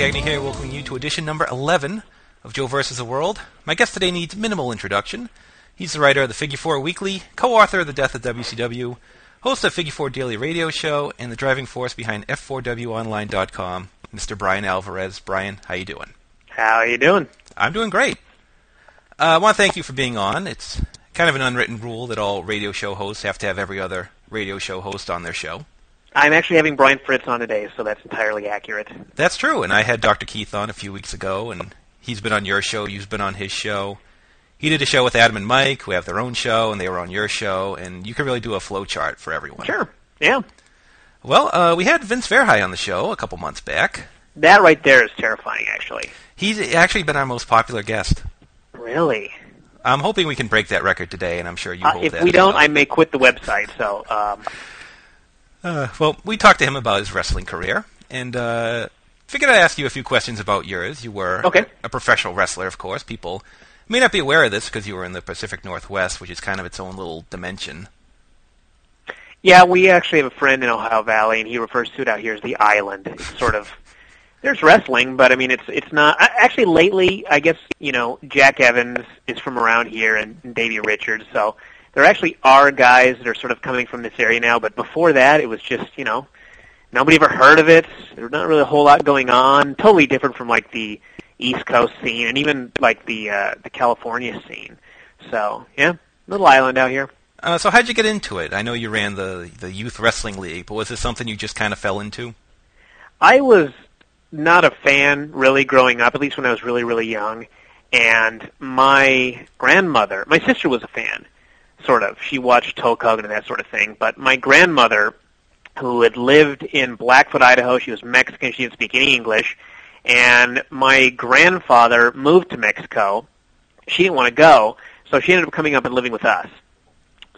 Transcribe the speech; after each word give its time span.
going, 0.00 0.16
everyone? 0.16 0.24
Joe 0.24 0.30
Gagnon 0.30 0.32
here, 0.32 0.42
welcoming 0.42 0.72
you 0.72 0.82
to 0.84 0.96
edition 0.96 1.24
number 1.26 1.46
11 1.46 2.02
of 2.42 2.54
Joe 2.54 2.66
vs. 2.66 2.96
the 2.96 3.04
World. 3.04 3.40
My 3.66 3.74
guest 3.74 3.92
today 3.92 4.10
needs 4.10 4.34
minimal 4.34 4.72
introduction. 4.72 5.28
He's 5.76 5.92
the 5.92 6.00
writer 6.00 6.22
of 6.22 6.28
the 6.28 6.34
Figure 6.34 6.56
4 6.56 6.80
Weekly, 6.80 7.22
co-author 7.36 7.80
of 7.80 7.86
The 7.86 7.92
Death 7.92 8.14
of 8.14 8.22
WCW, 8.22 8.96
host 9.42 9.62
of 9.62 9.74
Figure 9.74 9.92
4 9.92 10.08
Daily 10.08 10.38
Radio 10.38 10.70
Show, 10.70 11.12
and 11.18 11.30
the 11.30 11.36
driving 11.36 11.66
force 11.66 11.92
behind 11.92 12.26
F4WOnline.com, 12.28 13.90
Mr. 14.14 14.38
Bryan 14.38 14.64
Alvarez. 14.64 15.20
Bryan, 15.20 15.58
how 15.66 15.74
you 15.74 15.84
doing? 15.84 16.14
How 16.48 16.76
are 16.76 16.86
you 16.86 16.96
doing? 16.96 17.28
I'm 17.56 17.74
doing 17.74 17.90
great. 17.90 18.16
Uh, 19.18 19.24
I 19.24 19.38
want 19.38 19.56
to 19.56 19.62
thank 19.62 19.76
you 19.76 19.82
for 19.82 19.92
being 19.92 20.16
on. 20.16 20.46
It's 20.46 20.80
kind 21.12 21.28
of 21.28 21.36
an 21.36 21.42
unwritten 21.42 21.78
rule 21.78 22.06
that 22.06 22.18
all 22.18 22.42
radio 22.42 22.72
show 22.72 22.94
hosts 22.94 23.22
have 23.24 23.36
to 23.38 23.46
have 23.46 23.58
every 23.58 23.78
other 23.78 24.10
radio 24.30 24.56
show 24.56 24.80
host 24.80 25.10
on 25.10 25.24
their 25.24 25.34
show. 25.34 25.66
I'm 26.14 26.32
actually 26.32 26.56
having 26.56 26.76
Brian 26.76 26.98
Fritz 27.04 27.26
on 27.28 27.40
today, 27.40 27.68
so 27.76 27.84
that's 27.84 28.02
entirely 28.04 28.48
accurate. 28.48 28.88
That's 29.14 29.36
true, 29.36 29.62
and 29.62 29.72
I 29.72 29.82
had 29.82 30.00
Dr. 30.00 30.26
Keith 30.26 30.54
on 30.54 30.68
a 30.68 30.72
few 30.72 30.92
weeks 30.92 31.14
ago, 31.14 31.50
and 31.50 31.74
he's 32.00 32.20
been 32.20 32.32
on 32.32 32.44
your 32.44 32.62
show, 32.62 32.86
you've 32.86 33.08
been 33.08 33.20
on 33.20 33.34
his 33.34 33.52
show. 33.52 33.98
He 34.58 34.68
did 34.68 34.82
a 34.82 34.86
show 34.86 35.04
with 35.04 35.14
Adam 35.14 35.36
and 35.36 35.46
Mike, 35.46 35.82
who 35.82 35.92
have 35.92 36.04
their 36.06 36.18
own 36.18 36.34
show, 36.34 36.72
and 36.72 36.80
they 36.80 36.88
were 36.88 36.98
on 36.98 37.10
your 37.10 37.28
show, 37.28 37.76
and 37.76 38.06
you 38.06 38.14
can 38.14 38.26
really 38.26 38.40
do 38.40 38.54
a 38.54 38.60
flow 38.60 38.84
chart 38.84 39.18
for 39.20 39.32
everyone. 39.32 39.66
Sure. 39.66 39.88
Yeah. 40.20 40.42
Well, 41.22 41.50
uh, 41.54 41.74
we 41.76 41.84
had 41.84 42.02
Vince 42.02 42.26
Verhey 42.28 42.62
on 42.62 42.70
the 42.70 42.76
show 42.76 43.12
a 43.12 43.16
couple 43.16 43.38
months 43.38 43.60
back. 43.60 44.08
That 44.36 44.62
right 44.62 44.82
there 44.82 45.04
is 45.04 45.10
terrifying, 45.16 45.66
actually. 45.68 46.10
He's 46.36 46.58
actually 46.74 47.04
been 47.04 47.16
our 47.16 47.26
most 47.26 47.46
popular 47.46 47.82
guest. 47.82 48.22
Really? 48.72 49.30
I'm 49.84 50.00
hoping 50.00 50.26
we 50.26 50.34
can 50.36 50.46
break 50.48 50.68
that 50.68 50.82
record 50.82 51.10
today, 51.10 51.38
and 51.38 51.46
I'm 51.48 51.56
sure 51.56 51.72
you 51.72 51.84
Uh, 51.86 51.92
hope 51.92 52.02
if 52.04 52.12
that. 52.12 52.22
we 52.24 52.32
don't, 52.32 52.54
well. 52.54 52.62
I 52.62 52.68
may 52.68 52.84
quit 52.84 53.12
the 53.12 53.18
website. 53.18 53.70
So, 53.78 54.04
um, 54.10 54.42
Uh, 55.62 55.88
well, 55.98 56.16
we 56.24 56.36
talked 56.36 56.58
to 56.60 56.64
him 56.66 56.76
about 56.76 57.00
his 57.00 57.12
wrestling 57.14 57.44
career, 57.44 57.84
and 58.10 58.34
uh, 58.34 58.88
figured 59.26 59.50
I'd 59.50 59.58
ask 59.60 59.78
you 59.78 59.86
a 59.86 59.90
few 59.90 60.02
questions 60.02 60.40
about 60.40 60.66
yours. 60.66 61.04
You 61.04 61.12
were 61.12 61.42
Okay. 61.44 61.66
a 61.84 61.88
professional 61.88 62.34
wrestler, 62.34 62.66
of 62.66 62.78
course. 62.78 63.02
People 63.02 63.42
may 63.88 64.00
not 64.00 64.12
be 64.12 64.18
aware 64.20 64.44
of 64.44 64.50
this 64.50 64.68
because 64.68 64.86
you 64.88 64.94
were 64.96 65.04
in 65.04 65.12
the 65.12 65.20
Pacific 65.22 65.64
Northwest, 65.64 66.20
which 66.20 66.30
is 66.30 66.40
kind 66.40 66.60
of 66.60 66.66
its 66.66 66.80
own 66.80 66.96
little 66.96 67.24
dimension. 67.28 67.88
yeah, 69.42 69.64
we 69.64 69.88
actually 69.90 70.18
have 70.22 70.32
a 70.32 70.36
friend 70.36 70.62
in 70.64 70.70
Ohio 70.70 71.02
Valley, 71.02 71.40
and 71.40 71.48
he 71.48 71.58
refers 71.58 71.88
to 71.90 72.02
it 72.02 72.08
out 72.08 72.20
here 72.20 72.34
as 72.34 72.40
the 72.42 72.56
island. 72.56 73.06
It's 73.06 73.38
sort 73.38 73.54
of 73.54 73.70
there's 74.42 74.62
wrestling, 74.62 75.16
but 75.16 75.32
I 75.32 75.36
mean, 75.36 75.50
it's 75.50 75.62
it's 75.68 75.92
not. 75.92 76.16
Actually, 76.20 76.64
lately, 76.66 77.26
I 77.26 77.40
guess 77.40 77.56
you 77.78 77.92
know, 77.92 78.18
Jack 78.28 78.60
Evans 78.60 79.04
is 79.26 79.38
from 79.38 79.58
around 79.58 79.88
here, 79.88 80.16
and, 80.16 80.38
and 80.42 80.54
Davey 80.54 80.80
Richards. 80.80 81.24
So 81.32 81.56
there 81.92 82.04
actually 82.04 82.36
are 82.42 82.70
guys 82.70 83.18
that 83.18 83.26
are 83.26 83.34
sort 83.34 83.52
of 83.52 83.62
coming 83.62 83.86
from 83.86 84.02
this 84.02 84.12
area 84.18 84.40
now. 84.40 84.58
But 84.58 84.76
before 84.76 85.12
that, 85.14 85.40
it 85.40 85.48
was 85.48 85.60
just 85.60 85.96
you 85.96 86.04
know, 86.04 86.26
nobody 86.92 87.16
ever 87.16 87.28
heard 87.28 87.58
of 87.58 87.68
it. 87.68 87.86
There's 88.14 88.30
not 88.30 88.46
really 88.46 88.62
a 88.62 88.66
whole 88.66 88.84
lot 88.84 89.04
going 89.04 89.30
on. 89.30 89.74
Totally 89.74 90.06
different 90.06 90.36
from 90.36 90.48
like 90.48 90.70
the 90.70 91.00
East 91.38 91.66
Coast 91.66 91.92
scene, 92.02 92.26
and 92.26 92.38
even 92.38 92.72
like 92.78 93.06
the 93.06 93.30
uh, 93.30 93.54
the 93.62 93.70
California 93.70 94.40
scene. 94.48 94.78
So 95.30 95.66
yeah, 95.76 95.94
little 96.26 96.46
island 96.46 96.78
out 96.78 96.90
here. 96.90 97.10
Uh, 97.42 97.56
so 97.56 97.70
how'd 97.70 97.88
you 97.88 97.94
get 97.94 98.04
into 98.04 98.38
it? 98.38 98.52
I 98.52 98.62
know 98.62 98.74
you 98.74 98.90
ran 98.90 99.14
the 99.14 99.50
the 99.60 99.72
youth 99.72 99.98
wrestling 99.98 100.38
league, 100.38 100.66
but 100.66 100.74
was 100.74 100.88
this 100.88 101.00
something 101.00 101.26
you 101.26 101.36
just 101.36 101.56
kind 101.56 101.72
of 101.72 101.78
fell 101.78 102.00
into? 102.00 102.34
I 103.20 103.40
was 103.40 103.70
not 104.32 104.64
a 104.64 104.70
fan 104.70 105.32
really 105.32 105.64
growing 105.64 106.00
up, 106.00 106.14
at 106.14 106.20
least 106.20 106.36
when 106.36 106.46
I 106.46 106.50
was 106.50 106.62
really, 106.62 106.84
really 106.84 107.06
young. 107.06 107.46
And 107.92 108.48
my 108.58 109.46
grandmother, 109.58 110.24
my 110.28 110.38
sister 110.38 110.68
was 110.68 110.82
a 110.82 110.88
fan, 110.88 111.26
sort 111.84 112.02
of. 112.02 112.20
She 112.20 112.38
watched 112.38 112.78
Hogan 112.78 113.24
and 113.24 113.32
that 113.32 113.46
sort 113.46 113.60
of 113.60 113.66
thing. 113.66 113.96
But 113.98 114.18
my 114.18 114.36
grandmother, 114.36 115.14
who 115.78 116.02
had 116.02 116.16
lived 116.16 116.62
in 116.62 116.94
Blackfoot, 116.94 117.42
Idaho, 117.42 117.78
she 117.78 117.90
was 117.90 118.02
Mexican, 118.02 118.52
she 118.52 118.64
didn't 118.64 118.74
speak 118.74 118.94
any 118.94 119.14
English. 119.14 119.56
And 120.04 120.62
my 120.70 121.10
grandfather 121.10 122.12
moved 122.12 122.50
to 122.50 122.56
Mexico. 122.56 123.26
She 123.86 124.04
didn't 124.04 124.16
want 124.16 124.28
to 124.28 124.34
go, 124.34 124.76
so 125.10 125.20
she 125.20 125.32
ended 125.32 125.46
up 125.46 125.52
coming 125.52 125.74
up 125.74 125.84
and 125.84 125.94
living 125.94 126.12
with 126.12 126.24
us. 126.24 126.48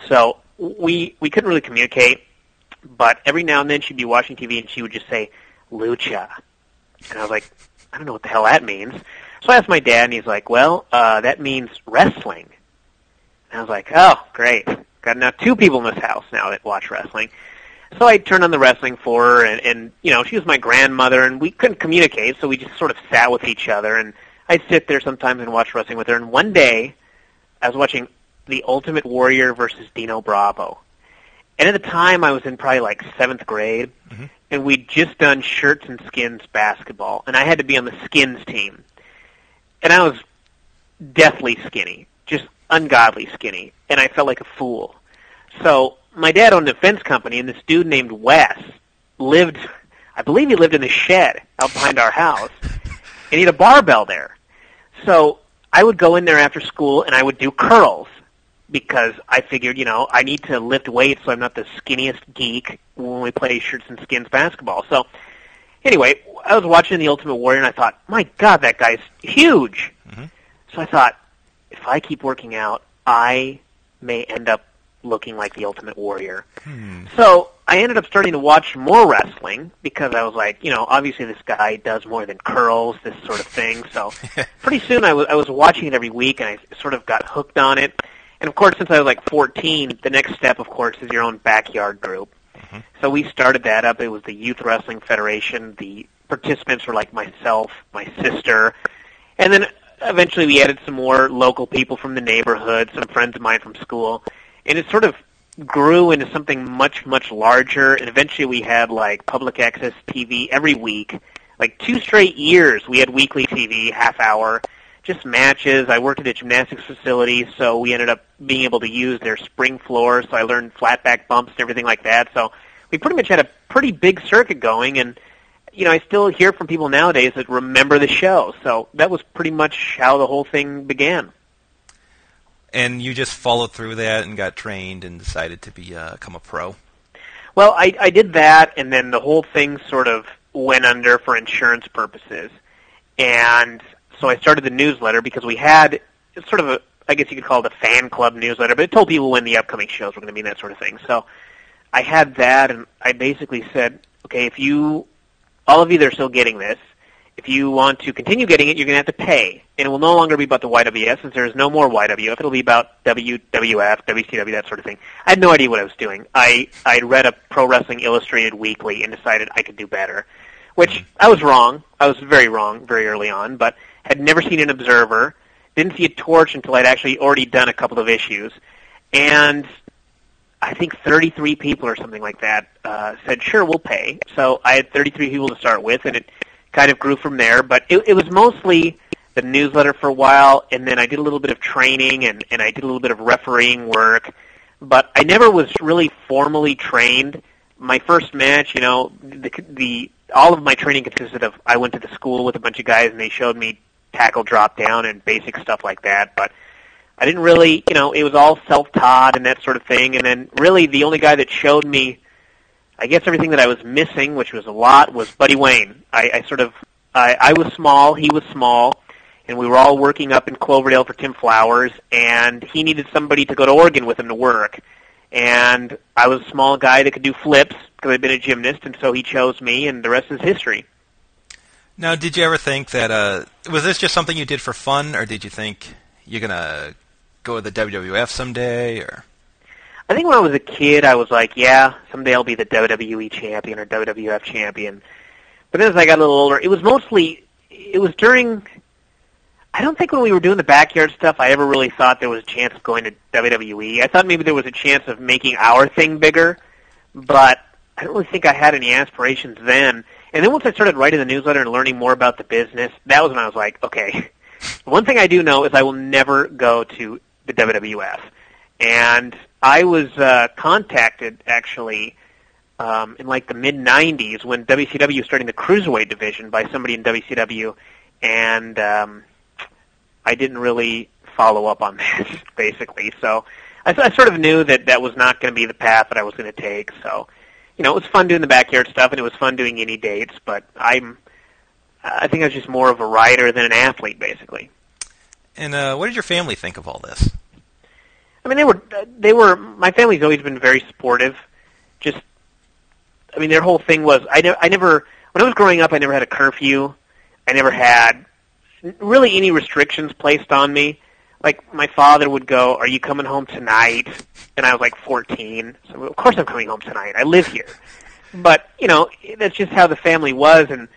So 0.08 0.38
we 0.59 1.16
we 1.19 1.30
couldn't 1.30 1.48
really 1.48 1.60
communicate, 1.60 2.22
but 2.84 3.20
every 3.24 3.42
now 3.42 3.60
and 3.60 3.70
then 3.70 3.80
she'd 3.80 3.97
be 3.97 4.04
watching 4.04 4.36
TV 4.36 4.60
and 4.60 4.69
she 4.69 4.82
would 4.82 4.92
just 4.92 5.09
say 5.09 5.30
lucha, 5.72 6.28
and 7.10 7.19
I 7.19 7.22
was 7.22 7.30
like, 7.30 7.50
I 7.92 7.97
don't 7.97 8.06
know 8.06 8.12
what 8.12 8.22
the 8.22 8.28
hell 8.28 8.44
that 8.44 8.62
means. 8.62 8.94
So 9.42 9.53
I 9.53 9.56
asked 9.56 9.69
my 9.69 9.80
dad, 9.80 10.04
and 10.04 10.12
he's 10.12 10.26
like, 10.26 10.48
Well, 10.48 10.86
uh, 10.92 11.20
that 11.22 11.41
means 11.41 11.70
wrestling. 11.86 12.48
And 13.53 13.59
I 13.59 13.63
was 13.63 13.69
like, 13.71 13.93
Oh, 13.95 14.15
great, 14.33 14.67
got 15.03 15.17
now 15.17 15.31
two 15.31 15.55
people 15.55 15.79
in 15.87 15.95
this 15.95 16.03
house 16.03 16.25
now 16.33 16.51
that 16.51 16.65
watch 16.65 16.91
wrestling. 16.91 17.29
So 17.99 18.07
I 18.07 18.17
turned 18.17 18.43
on 18.43 18.51
the 18.51 18.59
wrestling 18.59 18.97
for 18.97 19.23
her, 19.23 19.45
and, 19.45 19.61
and 19.61 19.93
you 20.01 20.11
know 20.11 20.25
she 20.25 20.37
was 20.37 20.47
my 20.47 20.57
grandmother, 20.57 21.23
and 21.25 21.39
we 21.41 21.51
couldn't 21.51 21.79
communicate, 21.79 22.37
so 22.41 22.49
we 22.49 22.57
just 22.57 22.77
sort 22.79 22.91
of 22.91 22.97
sat 23.11 23.31
with 23.31 23.45
each 23.45 23.69
other, 23.69 23.97
and 23.97 24.15
I'd 24.49 24.63
sit 24.71 24.89
there 24.89 24.99
sometimes 25.01 25.43
and 25.43 25.53
watch 25.53 25.75
wrestling 25.75 25.99
with 25.99 26.07
her. 26.07 26.17
And 26.17 26.33
one 26.33 26.55
day, 26.55 26.95
I 27.61 27.69
was 27.69 27.77
watching 27.77 28.09
The 28.47 28.65
Ultimate 28.67 29.05
Warrior 29.05 29.53
versus 29.53 29.87
Dino 29.95 30.23
Bravo, 30.23 30.79
and 31.59 31.69
at 31.69 31.73
the 31.73 31.87
time 31.91 32.25
I 32.25 32.33
was 32.33 32.45
in 32.45 32.57
probably 32.57 32.81
like 32.81 33.05
seventh 33.19 33.45
grade, 33.45 33.91
Mhm. 34.11 34.31
and 34.51 34.65
we'd 34.65 34.89
just 34.89 35.19
done 35.19 35.43
shirts 35.43 35.84
and 35.87 36.01
skins 36.07 36.41
basketball, 36.51 37.25
and 37.27 37.37
I 37.37 37.45
had 37.45 37.59
to 37.59 37.65
be 37.65 37.77
on 37.77 37.84
the 37.84 37.95
skins 38.07 38.43
team, 38.47 38.84
and 39.83 39.93
I 39.93 40.03
was 40.03 40.19
deathly 41.13 41.59
skinny, 41.67 42.07
ungodly 42.72 43.28
skinny, 43.34 43.72
and 43.88 44.00
I 44.00 44.09
felt 44.09 44.27
like 44.27 44.41
a 44.41 44.44
fool. 44.56 44.97
So 45.62 45.99
my 46.16 46.33
dad 46.33 46.53
owned 46.53 46.69
a 46.69 46.75
fence 46.75 47.03
company, 47.03 47.38
and 47.38 47.49
this 47.49 47.62
dude 47.66 47.87
named 47.87 48.10
Wes 48.10 48.59
lived, 49.19 49.59
I 50.16 50.22
believe 50.22 50.49
he 50.49 50.56
lived 50.56 50.75
in 50.75 50.81
the 50.81 50.88
shed 50.88 51.43
out 51.60 51.72
behind 51.72 51.99
our 51.99 52.10
house, 52.10 52.50
and 52.62 52.81
he 53.31 53.41
had 53.41 53.49
a 53.49 53.53
barbell 53.53 54.05
there. 54.06 54.37
So 55.05 55.38
I 55.72 55.84
would 55.84 55.99
go 55.99 56.16
in 56.16 56.25
there 56.25 56.38
after 56.38 56.60
school, 56.60 57.03
and 57.03 57.15
I 57.15 57.22
would 57.22 57.38
do 57.38 57.50
curls 57.50 58.09
because 58.71 59.12
I 59.28 59.43
figured, 59.43 59.77
you 59.77 59.84
know, 59.84 60.09
I 60.10 60.22
need 60.22 60.43
to 60.44 60.59
lift 60.59 60.89
weights 60.89 61.22
so 61.25 61.33
I'm 61.33 61.39
not 61.39 61.54
the 61.54 61.66
skinniest 61.77 62.21
geek 62.33 62.81
when 62.94 63.21
we 63.21 63.31
play 63.31 63.59
shirts 63.59 63.84
and 63.89 64.00
skins 64.00 64.28
basketball. 64.28 64.87
So 64.89 65.06
anyway, 65.84 66.15
I 66.47 66.56
was 66.56 66.65
watching 66.65 66.99
The 66.99 67.09
Ultimate 67.09 67.34
Warrior, 67.34 67.59
and 67.59 67.66
I 67.66 67.72
thought, 67.72 68.00
my 68.09 68.22
God, 68.39 68.62
that 68.62 68.78
guy's 68.78 69.00
huge. 69.22 69.93
Mhm. 70.10 70.31
So 70.75 70.81
I 70.81 70.87
thought, 70.87 71.19
if 71.72 71.87
I 71.87 72.00
keep 72.00 72.22
working 72.22 72.55
out, 72.55 72.83
I 73.06 73.60
may 74.00 74.25
end 74.25 74.49
up 74.49 74.65
looking 75.03 75.37
like 75.37 75.55
the 75.55 75.65
Ultimate 75.65 75.97
Warrior. 75.97 76.44
Hmm. 76.62 77.06
So 77.16 77.50
I 77.66 77.78
ended 77.78 77.97
up 77.97 78.06
starting 78.06 78.33
to 78.33 78.38
watch 78.38 78.77
more 78.77 79.09
wrestling 79.09 79.72
because 79.83 80.15
I 80.15 80.22
was 80.22 80.34
like, 80.34 80.62
you 80.62 80.71
know, 80.71 80.84
obviously 80.88 81.25
this 81.25 81.41
guy 81.44 81.77
does 81.77 82.06
more 82.06 82.27
than 82.27 82.38
curls, 82.38 82.97
this 83.03 83.16
sort 83.25 83.41
of 83.41 83.47
thing. 83.47 83.84
So 83.93 84.12
pretty 84.62 84.84
soon 84.87 85.05
I 85.05 85.12
was 85.15 85.27
I 85.28 85.34
was 85.34 85.49
watching 85.49 85.87
it 85.87 85.94
every 85.94 86.10
week, 86.10 86.41
and 86.41 86.49
I 86.49 86.59
sort 86.81 86.94
of 86.94 87.06
got 87.06 87.27
hooked 87.27 87.59
on 87.59 87.78
it. 87.78 88.00
And 88.41 88.49
of 88.49 88.54
course, 88.54 88.77
since 88.77 88.91
I 88.91 88.99
was 88.99 89.06
like 89.06 89.28
14, 89.28 90.00
the 90.03 90.10
next 90.10 90.34
step, 90.34 90.59
of 90.59 90.69
course, 90.69 90.97
is 91.00 91.10
your 91.10 91.22
own 91.22 91.39
backyard 91.39 92.00
group. 92.00 92.34
So 93.00 93.10
we 93.10 93.25
started 93.25 93.65
that 93.65 93.84
up. 93.84 94.00
It 94.00 94.09
was 94.09 94.22
the 94.22 94.33
Youth 94.33 94.62
Wrestling 94.62 95.00
Federation. 95.00 95.75
The 95.78 96.06
participants 96.28 96.87
were 96.87 96.94
like 96.94 97.12
myself, 97.12 97.71
my 97.93 98.10
sister, 98.22 98.75
and 99.39 99.53
then 99.53 99.66
eventually 100.04 100.47
we 100.47 100.63
added 100.63 100.78
some 100.84 100.95
more 100.95 101.28
local 101.28 101.66
people 101.66 101.97
from 101.97 102.15
the 102.15 102.21
neighborhood, 102.21 102.91
some 102.95 103.04
friends 103.09 103.37
of 103.37 103.43
mine 103.43 103.60
from 103.60 103.75
school, 103.77 104.25
and 104.66 104.78
it 104.78 104.89
sort 104.91 105.04
of 105.04 105.15
grew 105.66 106.10
into 106.10 106.31
something 106.31 106.71
much, 106.71 107.04
much 107.04 107.31
larger. 107.31 107.95
And 107.95 108.09
eventually 108.09 108.47
we 108.47 108.63
had 108.63 108.91
like 108.91 109.27
public 109.27 109.59
access 109.59 109.93
TV 110.07 110.49
every 110.49 110.75
week. 110.75 111.19
Like 111.59 111.78
two 111.78 112.01
straight 112.01 112.37
years, 112.37 112.89
we 112.89 112.99
had 112.99 113.10
weekly 113.10 113.47
TV, 113.47 113.93
half 113.93 114.19
hour, 114.19 114.63
just 115.03 115.25
matches. 115.25 115.89
I 115.89 115.99
worked 115.99 116.21
at 116.21 116.27
a 116.27 116.33
gymnastics 116.33 116.83
facility, 116.84 117.48
so 117.57 117.78
we 117.78 117.93
ended 117.93 118.09
up 118.09 118.25
being 118.45 118.63
able 118.63 118.81
to 118.81 118.89
use 118.89 119.21
their 119.21 119.37
spring 119.37 119.78
floor. 119.78 120.22
So 120.22 120.37
I 120.37 120.43
learned 120.43 120.72
flat 120.72 121.05
back 121.05 121.28
bumps 121.28 121.53
and 121.53 121.60
everything 121.60 121.84
like 121.84 122.05
that. 122.05 122.28
So 122.34 122.53
we 122.91 122.98
pretty 122.98 123.16
much 123.16 123.28
had 123.28 123.41
a 123.41 123.48
pretty 123.69 123.93
big 123.93 124.22
circuit 124.22 124.60
going, 124.60 124.98
and 124.98 125.19
you 125.72 125.84
know, 125.84 125.91
I 125.91 126.01
still 126.01 126.28
hear 126.28 126.53
from 126.53 126.66
people 126.66 126.89
nowadays 126.89 127.33
that 127.34 127.48
remember 127.48 127.98
the 127.98 128.09
show. 128.09 128.54
So 128.63 128.89
that 128.95 129.10
was 129.10 129.22
pretty 129.34 129.51
much 129.51 129.97
how 129.98 130.19
the 130.19 130.27
whole 130.27 130.45
thing 130.45 130.84
began. 130.84 131.33
And 132.72 133.03
you 133.03 133.15
just 133.15 133.34
followed 133.34 133.72
through 133.72 133.97
that 133.97 134.24
and 134.24 134.36
got 134.36 134.57
trained 134.57 135.04
and 135.04 135.19
decided 135.19 135.63
to 135.63 135.71
be 135.71 135.95
uh, 135.95 136.13
become 136.13 136.34
a 136.34 136.41
pro. 136.41 136.77
Well, 137.54 137.74
I, 137.77 137.95
I 138.01 138.10
did 138.10 138.33
that, 138.33 138.72
and 138.78 138.91
then 138.91 139.10
the 139.10 139.21
whole 139.21 139.42
thing 139.42 139.78
sort 139.89 140.09
of 140.09 140.27
went 140.54 140.86
under 140.86 141.19
for 141.19 141.36
insurance 141.36 141.86
purposes. 141.89 142.51
And 143.19 143.83
so 144.19 144.28
I 144.28 144.36
started 144.36 144.65
the 144.65 144.71
newsletter 144.71 145.21
because 145.21 145.45
we 145.45 145.57
had 145.57 146.01
sort 146.48 146.60
of 146.60 146.69
a, 146.69 146.80
I 147.09 147.15
guess 147.15 147.30
you 147.30 147.36
could 147.36 147.45
call 147.45 147.60
it 147.65 147.71
a 147.71 147.77
fan 147.77 148.09
club 148.09 148.34
newsletter, 148.34 148.74
but 148.74 148.84
it 148.84 148.91
told 148.91 149.09
people 149.09 149.30
when 149.30 149.45
the 149.45 149.59
upcoming 149.59 149.89
shows 149.89 150.15
were 150.15 150.22
going 150.22 150.28
to 150.28 150.33
be 150.33 150.41
and 150.41 150.47
that 150.47 150.59
sort 150.59 150.72
of 150.72 150.78
thing. 150.78 150.98
So 151.07 151.27
I 151.92 152.01
had 152.01 152.36
that, 152.36 152.71
and 152.71 152.86
I 153.03 153.13
basically 153.13 153.66
said, 153.74 153.98
okay, 154.24 154.47
if 154.47 154.59
you, 154.59 155.07
all 155.66 155.82
of 155.82 155.91
you 155.92 155.98
that 155.98 156.06
are 156.06 156.12
still 156.12 156.28
getting 156.28 156.59
this, 156.59 156.78
if 157.36 157.48
you 157.48 157.70
want 157.70 158.00
to 158.00 158.12
continue 158.12 158.47
getting 158.47 158.68
it, 158.68 158.76
you're 158.76 158.86
going 158.86 158.94
to 158.94 158.98
have 158.98 159.06
to 159.06 159.12
pay. 159.12 159.64
And 159.78 159.86
it 159.86 159.88
will 159.88 159.98
no 159.98 160.14
longer 160.14 160.36
be 160.36 160.44
about 160.44 160.60
the 160.60 160.68
YWF 160.68 161.22
since 161.22 161.34
there 161.34 161.47
is 161.47 161.54
no 161.54 161.70
more 161.70 161.88
YWF. 161.88 162.32
It'll 162.32 162.50
be 162.50 162.60
about 162.60 163.03
WWF, 163.04 164.04
WCW, 164.06 164.53
that 164.53 164.66
sort 164.68 164.78
of 164.78 164.84
thing. 164.84 164.98
I 165.26 165.30
had 165.30 165.41
no 165.41 165.50
idea 165.50 165.70
what 165.70 165.80
I 165.80 165.84
was 165.84 165.94
doing. 165.97 166.26
I 166.34 166.68
I 166.84 167.00
read 167.00 167.24
a 167.26 167.32
Pro 167.32 167.64
Wrestling 167.66 168.00
Illustrated 168.00 168.53
weekly 168.54 169.03
and 169.03 169.14
decided 169.16 169.48
I 169.56 169.62
could 169.62 169.76
do 169.76 169.86
better. 169.86 170.26
which 170.74 171.04
I 171.18 171.28
was 171.28 171.42
wrong. 171.42 171.82
I 172.00 172.06
was 172.09 172.18
very 172.18 172.48
wrong 172.48 172.86
very 172.86 173.06
early 173.06 173.30
on, 173.30 173.56
but 173.56 173.76
had 174.04 174.20
never 174.20 174.42
seen 174.42 174.60
an 174.60 174.70
Observer. 174.70 175.34
Didn't 175.74 175.97
see 175.97 176.04
a 176.04 176.09
Torch 176.09 176.54
until 176.54 176.74
I'd 176.74 176.86
actually 176.86 177.18
already 177.18 177.47
done 177.47 177.68
a 177.68 177.72
couple 177.72 177.98
of 177.98 178.09
issues, 178.09 178.53
and 179.12 179.66
I 180.62 180.74
think 180.74 180.97
33 181.00 181.56
people 181.56 181.88
or 181.88 181.97
something 181.97 182.22
like 182.22 182.41
that 182.41 182.68
uh, 182.84 183.16
said, 183.26 183.42
"Sure, 183.42 183.64
we'll 183.64 183.80
pay." 183.80 184.20
So 184.36 184.60
I 184.64 184.74
had 184.74 184.92
33 184.92 185.28
people 185.28 185.48
to 185.48 185.56
start 185.56 185.82
with, 185.82 186.04
and 186.04 186.16
it 186.16 186.30
kind 186.70 186.91
of 186.91 186.98
grew 186.98 187.16
from 187.16 187.36
there. 187.36 187.62
But 187.64 187.84
it, 187.88 188.04
it 188.06 188.14
was 188.14 188.30
mostly 188.30 188.98
the 189.34 189.42
newsletter 189.42 189.92
for 189.92 190.09
a 190.09 190.12
while, 190.12 190.64
and 190.70 190.86
then 190.86 190.98
I 190.98 191.06
did 191.06 191.18
a 191.18 191.22
little 191.22 191.41
bit 191.41 191.50
of 191.50 191.59
training, 191.59 192.24
and, 192.24 192.44
and 192.50 192.62
I 192.62 192.70
did 192.70 192.84
a 192.84 192.86
little 192.86 193.00
bit 193.00 193.10
of 193.10 193.20
refereeing 193.20 193.88
work. 193.88 194.32
But 194.80 195.10
I 195.16 195.24
never 195.24 195.50
was 195.50 195.72
really 195.80 196.10
formally 196.28 196.76
trained. 196.76 197.42
My 197.78 197.98
first 197.98 198.32
match, 198.32 198.74
you 198.74 198.80
know, 198.80 199.12
the, 199.22 199.50
the 199.68 200.10
all 200.34 200.54
of 200.54 200.62
my 200.62 200.74
training 200.74 201.04
consisted 201.04 201.42
of 201.42 201.54
I 201.66 201.76
went 201.76 201.92
to 201.94 201.98
the 201.98 202.09
school 202.14 202.44
with 202.44 202.54
a 202.56 202.60
bunch 202.60 202.78
of 202.78 202.84
guys, 202.84 203.10
and 203.10 203.18
they 203.18 203.28
showed 203.28 203.56
me 203.56 203.80
tackle 204.12 204.44
drop 204.44 204.76
down 204.76 205.06
and 205.06 205.24
basic 205.24 205.56
stuff 205.59 205.82
like 205.82 206.03
that. 206.03 206.36
But 206.36 206.53
I 207.22 207.24
didn't 207.24 207.42
really, 207.42 207.84
you 207.89 207.95
know, 207.95 208.10
it 208.10 208.24
was 208.24 208.34
all 208.34 208.59
self-taught 208.66 209.36
and 209.36 209.47
that 209.47 209.63
sort 209.63 209.77
of 209.77 209.84
thing. 209.84 210.16
And 210.16 210.27
then 210.27 210.51
really 210.59 210.86
the 210.86 211.04
only 211.04 211.21
guy 211.21 211.36
that 211.36 211.51
showed 211.51 211.86
me, 211.86 212.19
I 212.98 213.07
guess 213.07 213.22
everything 213.27 213.51
that 213.51 213.60
I 213.60 213.69
was 213.69 213.78
missing, 213.84 214.34
which 214.34 214.53
was 214.53 214.66
a 214.66 214.72
lot, 214.72 215.13
was 215.15 215.30
Buddy 215.30 215.54
Wayne. 215.54 216.03
I, 216.13 216.30
I 216.34 216.42
sort 216.48 216.59
of, 216.59 216.74
I, 217.15 217.36
I 217.41 217.53
was 217.53 217.72
small, 217.74 218.15
he 218.15 218.28
was 218.33 218.42
small, 218.51 219.04
and 219.47 219.57
we 219.57 219.69
were 219.69 219.77
all 219.77 219.97
working 219.98 220.33
up 220.33 220.48
in 220.48 220.57
Cloverdale 220.57 221.04
for 221.04 221.13
Tim 221.13 221.33
Flowers, 221.33 221.92
and 222.10 222.65
he 222.65 222.83
needed 222.83 223.07
somebody 223.13 223.45
to 223.45 223.54
go 223.54 223.66
to 223.66 223.72
Oregon 223.72 224.04
with 224.04 224.19
him 224.19 224.27
to 224.27 224.34
work. 224.34 224.80
And 225.30 225.97
I 226.16 226.27
was 226.27 226.41
a 226.41 226.51
small 226.51 226.77
guy 226.77 227.04
that 227.04 227.13
could 227.13 227.22
do 227.22 227.34
flips 227.34 227.77
because 227.95 228.10
I'd 228.10 228.21
been 228.21 228.33
a 228.33 228.39
gymnast, 228.39 228.80
and 228.83 228.97
so 229.01 229.13
he 229.13 229.22
chose 229.22 229.60
me, 229.60 229.86
and 229.86 230.04
the 230.04 230.10
rest 230.10 230.27
is 230.33 230.41
history. 230.41 230.86
Now, 231.97 232.16
did 232.16 232.36
you 232.36 232.42
ever 232.42 232.57
think 232.57 232.91
that 232.91 233.13
uh, 233.13 233.45
was 233.71 233.84
this 233.84 233.98
just 233.98 234.13
something 234.13 234.36
you 234.36 234.45
did 234.45 234.60
for 234.60 234.72
fun, 234.72 235.15
or 235.15 235.24
did 235.24 235.45
you 235.45 235.51
think 235.51 235.95
you're 236.24 236.41
gonna 236.41 236.95
go 237.42 237.60
to 237.60 237.71
the 237.71 237.72
WWF 237.72 238.28
someday, 238.28 239.00
or? 239.00 239.24
I 240.09 240.15
think 240.15 240.28
when 240.28 240.36
I 240.36 240.41
was 240.41 240.53
a 240.53 240.59
kid, 240.59 241.04
I 241.04 241.15
was 241.15 241.30
like, 241.30 241.56
yeah, 241.56 241.94
someday 242.10 242.34
I'll 242.34 242.44
be 242.44 242.54
the 242.54 242.66
WWE 242.66 243.30
champion 243.30 243.78
or 243.78 243.86
WWF 243.86 244.42
champion. 244.42 245.03
But 245.71 245.80
then 245.80 245.91
as 245.91 245.97
I 245.97 246.04
got 246.04 246.18
a 246.18 246.21
little 246.21 246.34
older, 246.34 246.59
it 246.59 246.68
was 246.68 246.83
mostly, 246.83 247.44
it 247.71 248.00
was 248.00 248.15
during, 248.16 248.66
I 249.72 249.80
don't 249.80 249.97
think 249.97 250.12
when 250.12 250.21
we 250.21 250.33
were 250.33 250.41
doing 250.41 250.59
the 250.59 250.65
backyard 250.65 251.12
stuff, 251.12 251.36
I 251.39 251.50
ever 251.50 251.66
really 251.66 251.89
thought 251.89 252.21
there 252.21 252.28
was 252.28 252.42
a 252.42 252.47
chance 252.47 252.74
of 252.74 252.83
going 252.83 253.04
to 253.04 253.15
WWE. 253.33 254.03
I 254.03 254.06
thought 254.06 254.27
maybe 254.27 254.45
there 254.45 254.54
was 254.54 254.66
a 254.66 254.72
chance 254.72 255.04
of 255.06 255.18
making 255.18 255.56
our 255.56 255.88
thing 255.88 256.18
bigger, 256.18 256.59
but 257.14 257.59
I 257.97 258.04
don't 258.04 258.12
really 258.12 258.26
think 258.26 258.45
I 258.45 258.52
had 258.52 258.75
any 258.75 258.92
aspirations 258.92 259.59
then. 259.62 260.04
And 260.35 260.45
then 260.45 260.52
once 260.52 260.66
I 260.66 260.73
started 260.73 260.97
writing 260.97 261.21
the 261.21 261.25
newsletter 261.25 261.61
and 261.61 261.71
learning 261.71 261.97
more 261.97 262.12
about 262.12 262.37
the 262.37 262.45
business, 262.45 262.92
that 263.06 263.23
was 263.23 263.30
when 263.30 263.38
I 263.38 263.47
was 263.47 263.54
like, 263.54 263.83
okay, 263.83 264.30
one 264.85 265.04
thing 265.04 265.18
I 265.18 265.26
do 265.26 265.42
know 265.42 265.64
is 265.64 265.73
I 265.73 265.83
will 265.83 265.92
never 265.92 266.49
go 266.49 266.85
to 266.85 267.21
the 267.47 267.54
WWF. 267.54 268.21
And 268.80 269.37
I 269.62 269.85
was 269.85 270.11
uh, 270.18 270.49
contacted 270.56 271.42
actually 271.47 272.16
um, 272.78 273.16
in 273.18 273.26
like 273.26 273.47
the 273.47 273.54
mid 273.54 273.76
'90s 273.76 274.44
when 274.44 274.66
WCW 274.66 275.18
was 275.18 275.26
starting 275.26 275.47
the 275.47 275.52
cruiserweight 275.52 276.09
division 276.09 276.50
by 276.50 276.68
somebody 276.71 276.94
in 276.94 277.04
WCW, 277.04 277.76
and 278.23 278.78
um, 278.78 279.25
I 280.25 280.35
didn't 280.35 280.59
really 280.59 281.09
follow 281.37 281.66
up 281.66 281.83
on 281.83 281.97
that 281.99 282.42
basically. 282.56 283.12
So 283.21 283.45
I, 283.87 283.95
I 283.97 284.11
sort 284.11 284.28
of 284.28 284.38
knew 284.40 284.64
that 284.64 284.87
that 284.87 285.00
was 285.00 285.16
not 285.16 285.40
going 285.40 285.52
to 285.52 285.54
be 285.54 285.66
the 285.66 285.75
path 285.75 286.09
that 286.09 286.18
I 286.18 286.23
was 286.25 286.35
going 286.35 286.52
to 286.52 286.61
take. 286.61 286.90
So 287.02 287.28
you 287.76 287.85
know, 287.85 287.97
it 287.97 288.02
was 288.02 288.11
fun 288.11 288.28
doing 288.28 288.40
the 288.40 288.47
backyard 288.47 288.88
stuff, 288.88 289.12
and 289.12 289.18
it 289.18 289.23
was 289.23 289.33
fun 289.35 289.56
doing 289.56 289.80
any 289.80 289.97
dates. 289.97 290.35
But 290.45 290.64
I'm, 290.76 291.18
I 292.02 292.28
think 292.28 292.42
I 292.42 292.47
was 292.47 292.54
just 292.54 292.68
more 292.68 292.90
of 292.90 293.00
a 293.00 293.06
writer 293.06 293.52
than 293.52 293.64
an 293.64 293.73
athlete, 293.73 294.18
basically. 294.18 294.71
And 295.57 295.75
uh, 295.75 295.97
what 295.97 296.07
did 296.07 296.16
your 296.16 296.23
family 296.23 296.54
think 296.54 296.76
of 296.76 296.88
all 296.88 297.00
this? 297.04 297.31
I 298.45 298.49
mean, 298.49 298.57
they 298.57 298.64
were 298.64 298.83
they 299.19 299.33
were. 299.33 299.57
My 299.57 299.93
family's 299.93 300.23
always 300.23 300.43
been 300.43 300.59
very 300.59 300.81
supportive. 300.88 301.37
Just, 302.00 302.19
I 303.37 303.38
mean, 303.38 303.50
their 303.50 303.61
whole 303.61 303.78
thing 303.78 304.02
was 304.02 304.23
I, 304.31 304.40
ne- 304.40 304.57
I 304.61 304.69
never 304.69 305.07
when 305.33 305.43
I 305.43 305.45
was 305.45 305.54
growing 305.54 305.81
up, 305.81 305.93
I 305.93 305.99
never 305.99 306.12
had 306.12 306.23
a 306.23 306.26
curfew. 306.26 306.95
I 307.47 307.52
never 307.52 307.71
had 307.71 308.25
really 308.99 309.37
any 309.37 309.50
restrictions 309.50 310.12
placed 310.12 310.52
on 310.52 310.73
me. 310.73 311.00
Like 311.43 311.73
my 311.75 311.87
father 311.88 312.28
would 312.28 312.47
go, 312.47 312.76
"Are 312.76 312.87
you 312.87 313.00
coming 313.00 313.26
home 313.26 313.47
tonight?" 313.47 314.09
And 314.57 314.66
I 314.66 314.73
was 314.73 314.81
like 314.81 314.97
14, 314.97 315.76
so 315.90 316.02
of 316.05 316.16
course 316.16 316.37
I'm 316.37 316.45
coming 316.45 316.69
home 316.69 316.81
tonight. 316.81 317.14
I 317.16 317.23
live 317.23 317.47
here. 317.47 317.66
But 318.35 318.71
you 318.78 318.87
know, 318.87 319.09
that's 319.38 319.57
just 319.57 319.73
how 319.73 319.87
the 319.87 319.97
family 319.97 320.33
was, 320.33 320.69
and 320.71 320.88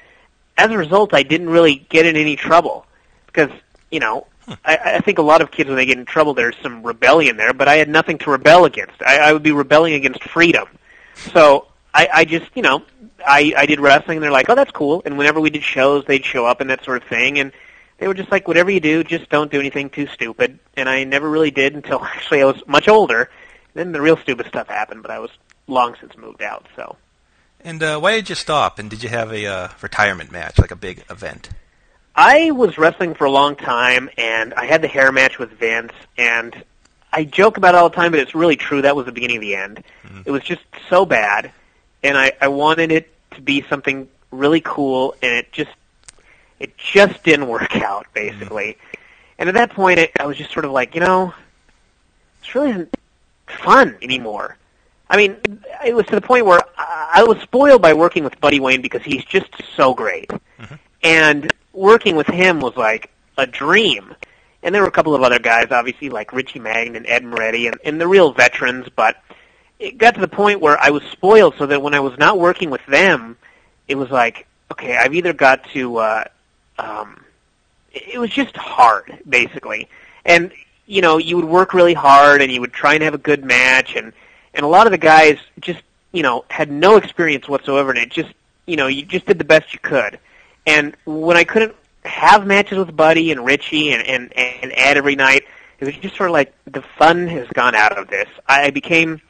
as 0.58 0.72
a 0.72 0.78
result, 0.78 1.14
I 1.14 1.24
didn't 1.24 1.50
really 1.50 1.76
get 1.90 2.06
in 2.06 2.16
any 2.16 2.36
trouble 2.36 2.86
because 3.28 3.50
you 3.92 4.00
know 4.00 4.28
I, 4.66 4.78
I 4.96 5.00
think 5.00 5.18
a 5.18 5.24
lot 5.24 5.42
of 5.42 5.52
kids 5.52 5.68
when 5.68 5.78
they 5.78 5.86
get 5.86 5.98
in 5.98 6.06
trouble, 6.06 6.34
there's 6.34 6.56
some 6.62 6.84
rebellion 6.84 7.38
there, 7.38 7.54
but 7.54 7.68
I 7.68 7.76
had 7.76 7.90
nothing 7.90 8.18
to 8.20 8.32
rebel 8.32 8.66
against. 8.66 9.02
I, 9.02 9.18
I 9.18 9.34
would 9.34 9.44
be 9.44 9.52
rebelling 9.52 9.94
against 9.94 10.24
freedom. 10.24 10.68
So 11.16 11.68
I, 11.94 12.10
I 12.14 12.26
just, 12.26 12.46
you 12.56 12.62
know, 12.62 12.84
I, 13.26 13.54
I 13.58 13.66
did 13.66 13.80
wrestling, 13.80 14.18
and 14.18 14.24
they're 14.24 14.32
like, 14.32 14.50
oh, 14.50 14.56
that's 14.56 14.72
cool. 14.72 15.02
And 15.06 15.18
whenever 15.18 15.40
we 15.40 15.50
did 15.50 15.64
shows, 15.64 16.06
they'd 16.06 16.26
show 16.26 16.46
up 16.46 16.62
and 16.62 16.70
that 16.70 16.84
sort 16.84 17.02
of 17.02 17.08
thing, 17.08 17.40
and 17.40 17.52
they 17.98 18.08
were 18.08 18.14
just 18.14 18.32
like, 18.32 18.48
whatever 18.48 18.70
you 18.70 18.80
do, 18.80 19.04
just 19.04 19.30
don't 19.30 19.52
do 19.52 19.60
anything 19.60 19.90
too 19.90 20.08
stupid. 20.08 20.60
And 20.76 20.90
I 20.90 21.04
never 21.06 21.30
really 21.30 21.52
did 21.52 21.74
until 21.74 22.00
actually 22.04 22.42
I 22.42 22.46
was 22.46 22.62
much 22.68 22.88
older. 22.88 23.30
Then 23.74 23.92
the 23.92 24.02
real 24.02 24.18
stupid 24.18 24.48
stuff 24.48 24.68
happened, 24.68 25.02
but 25.02 25.12
I 25.12 25.20
was 25.20 25.32
long 25.68 25.96
since 26.00 26.16
moved 26.18 26.42
out. 26.42 26.68
So. 26.76 26.98
And 27.62 27.82
uh, 27.82 28.00
why 28.00 28.14
did 28.14 28.30
you 28.30 28.36
stop? 28.36 28.80
And 28.80 28.90
did 28.90 29.02
you 29.02 29.10
have 29.10 29.32
a 29.32 29.46
uh, 29.46 29.68
retirement 29.82 30.32
match, 30.32 30.60
like 30.60 30.72
a 30.72 30.76
big 30.76 31.04
event? 31.10 31.50
I 32.16 32.52
was 32.52 32.78
wrestling 32.78 33.14
for 33.14 33.26
a 33.26 33.32
long 33.32 33.56
time, 33.56 34.10
and 34.18 34.54
I 34.54 34.66
had 34.66 34.82
the 34.82 34.88
hair 34.88 35.12
match 35.12 35.38
with 35.38 35.52
Vince, 35.52 35.92
and 36.18 36.64
I 37.12 37.26
joke 37.26 37.58
about 37.58 37.76
it 37.76 37.78
all 37.78 37.90
the 37.90 37.96
time, 37.96 38.12
but 38.12 38.20
it's 38.20 38.34
really 38.34 38.56
true. 38.56 38.82
That 38.82 38.96
was 38.96 39.06
the 39.06 39.12
beginning 39.12 39.38
of 39.38 39.42
the 39.42 39.56
end. 39.56 39.84
Mm-hmm. 40.04 40.22
It 40.26 40.32
was 40.32 40.44
just 40.44 40.62
so 40.90 41.06
bad, 41.06 41.52
and 42.04 42.18
I, 42.18 42.32
I 42.40 42.48
wanted 42.48 42.92
it 42.92 43.12
to 43.32 43.42
be 43.42 43.66
something 43.70 44.08
really 44.32 44.62
cool, 44.62 45.16
and 45.22 45.34
it 45.34 45.52
just 45.52 45.72
it 46.60 46.78
just 46.78 47.22
didn't 47.24 47.48
work 47.48 47.76
out, 47.82 48.08
basically. 48.14 48.74
Mm-hmm. 48.74 49.02
And 49.40 49.50
at 49.50 49.56
that 49.56 49.72
point, 49.72 50.00
it, 50.00 50.12
I 50.18 50.26
was 50.26 50.38
just 50.38 50.54
sort 50.54 50.64
of 50.64 50.72
like, 50.72 50.96
you 50.96 51.02
know, 51.02 51.34
this 52.42 52.56
really 52.56 52.70
isn't 52.70 52.96
fun 53.48 53.98
anymore. 54.02 54.58
I 55.10 55.18
mean, 55.18 55.38
it 55.86 55.94
was 55.94 56.06
to 56.08 56.16
the 56.16 56.22
point 56.22 56.46
where 56.46 56.62
I 56.78 57.24
was 57.28 57.40
spoiled 57.42 57.82
by 57.82 57.94
working 57.94 58.24
with 58.24 58.40
Buddy 58.40 58.60
Wayne 58.60 58.82
because 58.82 59.04
he's 59.04 59.24
just 59.26 59.50
so 59.76 59.94
great. 59.94 60.30
Mm-hmm. 60.30 60.76
And 61.06 61.54
working 61.72 62.16
with 62.16 62.26
him 62.26 62.60
was 62.60 62.76
like 62.76 63.12
a 63.38 63.46
dream. 63.46 64.16
And 64.64 64.74
there 64.74 64.82
were 64.82 64.88
a 64.88 64.92
couple 64.92 65.14
of 65.14 65.22
other 65.22 65.38
guys, 65.38 65.68
obviously, 65.70 66.10
like 66.10 66.34
Richie 66.34 66.58
Magn 66.58 66.96
and 66.96 67.06
Ed 67.06 67.24
Moretti, 67.24 67.68
and, 67.68 67.78
and 67.86 68.02
the 68.02 68.08
real 68.08 68.32
veterans. 68.32 68.88
But 68.96 69.22
it 69.80 70.00
got 70.00 70.16
to 70.16 70.20
the 70.20 70.28
point 70.28 70.62
where 70.62 70.80
I 70.80 70.90
was 70.90 71.04
spoiled, 71.04 71.56
so 71.60 71.68
that 71.68 71.82
when 71.84 71.94
I 71.94 72.00
was 72.00 72.18
not 72.18 72.40
working 72.40 72.72
with 72.72 72.84
them, 72.88 73.38
it 73.88 73.96
was 73.96 74.10
like, 74.10 74.48
okay, 74.72 74.98
I've 74.98 75.14
either 75.14 75.32
got 75.32 75.64
to. 75.74 75.98
Uh, 75.98 76.24
um, 76.80 77.24
it 77.94 78.20
was 78.20 78.32
just 78.32 78.58
hard, 78.58 79.20
basically. 79.30 79.88
And 80.26 80.52
you 80.88 81.02
know, 81.02 81.20
you 81.20 81.36
would 81.36 81.46
work 81.46 81.76
really 81.76 81.94
hard, 81.94 82.42
and 82.42 82.52
you 82.52 82.62
would 82.62 82.74
try 82.74 82.96
and 82.96 83.04
have 83.04 83.14
a 83.14 83.20
good 83.20 83.46
match, 83.46 83.96
and 83.96 84.12
and 84.56 84.66
a 84.66 84.68
lot 84.68 84.88
of 84.88 84.92
the 84.92 84.98
guys 84.98 85.38
just 85.60 85.84
you 86.14 86.24
know 86.24 86.46
had 86.50 86.72
no 86.72 86.98
experience 86.98 87.48
whatsoever, 87.48 87.92
and 87.92 88.00
it 88.00 88.10
just 88.10 88.34
you 88.66 88.76
know 88.76 88.88
you 88.88 89.06
just 89.06 89.28
did 89.28 89.38
the 89.38 89.46
best 89.46 89.72
you 89.72 89.80
could. 89.80 90.18
And 90.66 90.96
when 91.06 91.38
I 91.38 91.44
couldn't 91.44 91.76
have 92.04 92.46
matches 92.46 92.78
with 92.78 92.96
Buddy 92.96 93.32
and 93.32 93.46
Richie 93.46 93.92
and, 93.92 94.06
and, 94.06 94.34
and 94.38 94.72
Ed 94.76 94.98
every 94.98 95.16
night, 95.16 95.44
it 95.80 95.86
was 95.86 95.96
just 95.98 96.16
sort 96.16 96.30
of 96.30 96.34
like 96.34 96.54
the 96.66 96.82
fun 96.98 97.28
has 97.28 97.48
gone 97.50 97.76
out 97.76 97.98
of 97.98 98.08
this. 98.08 98.28
I 98.48 98.70
became, 98.70 99.22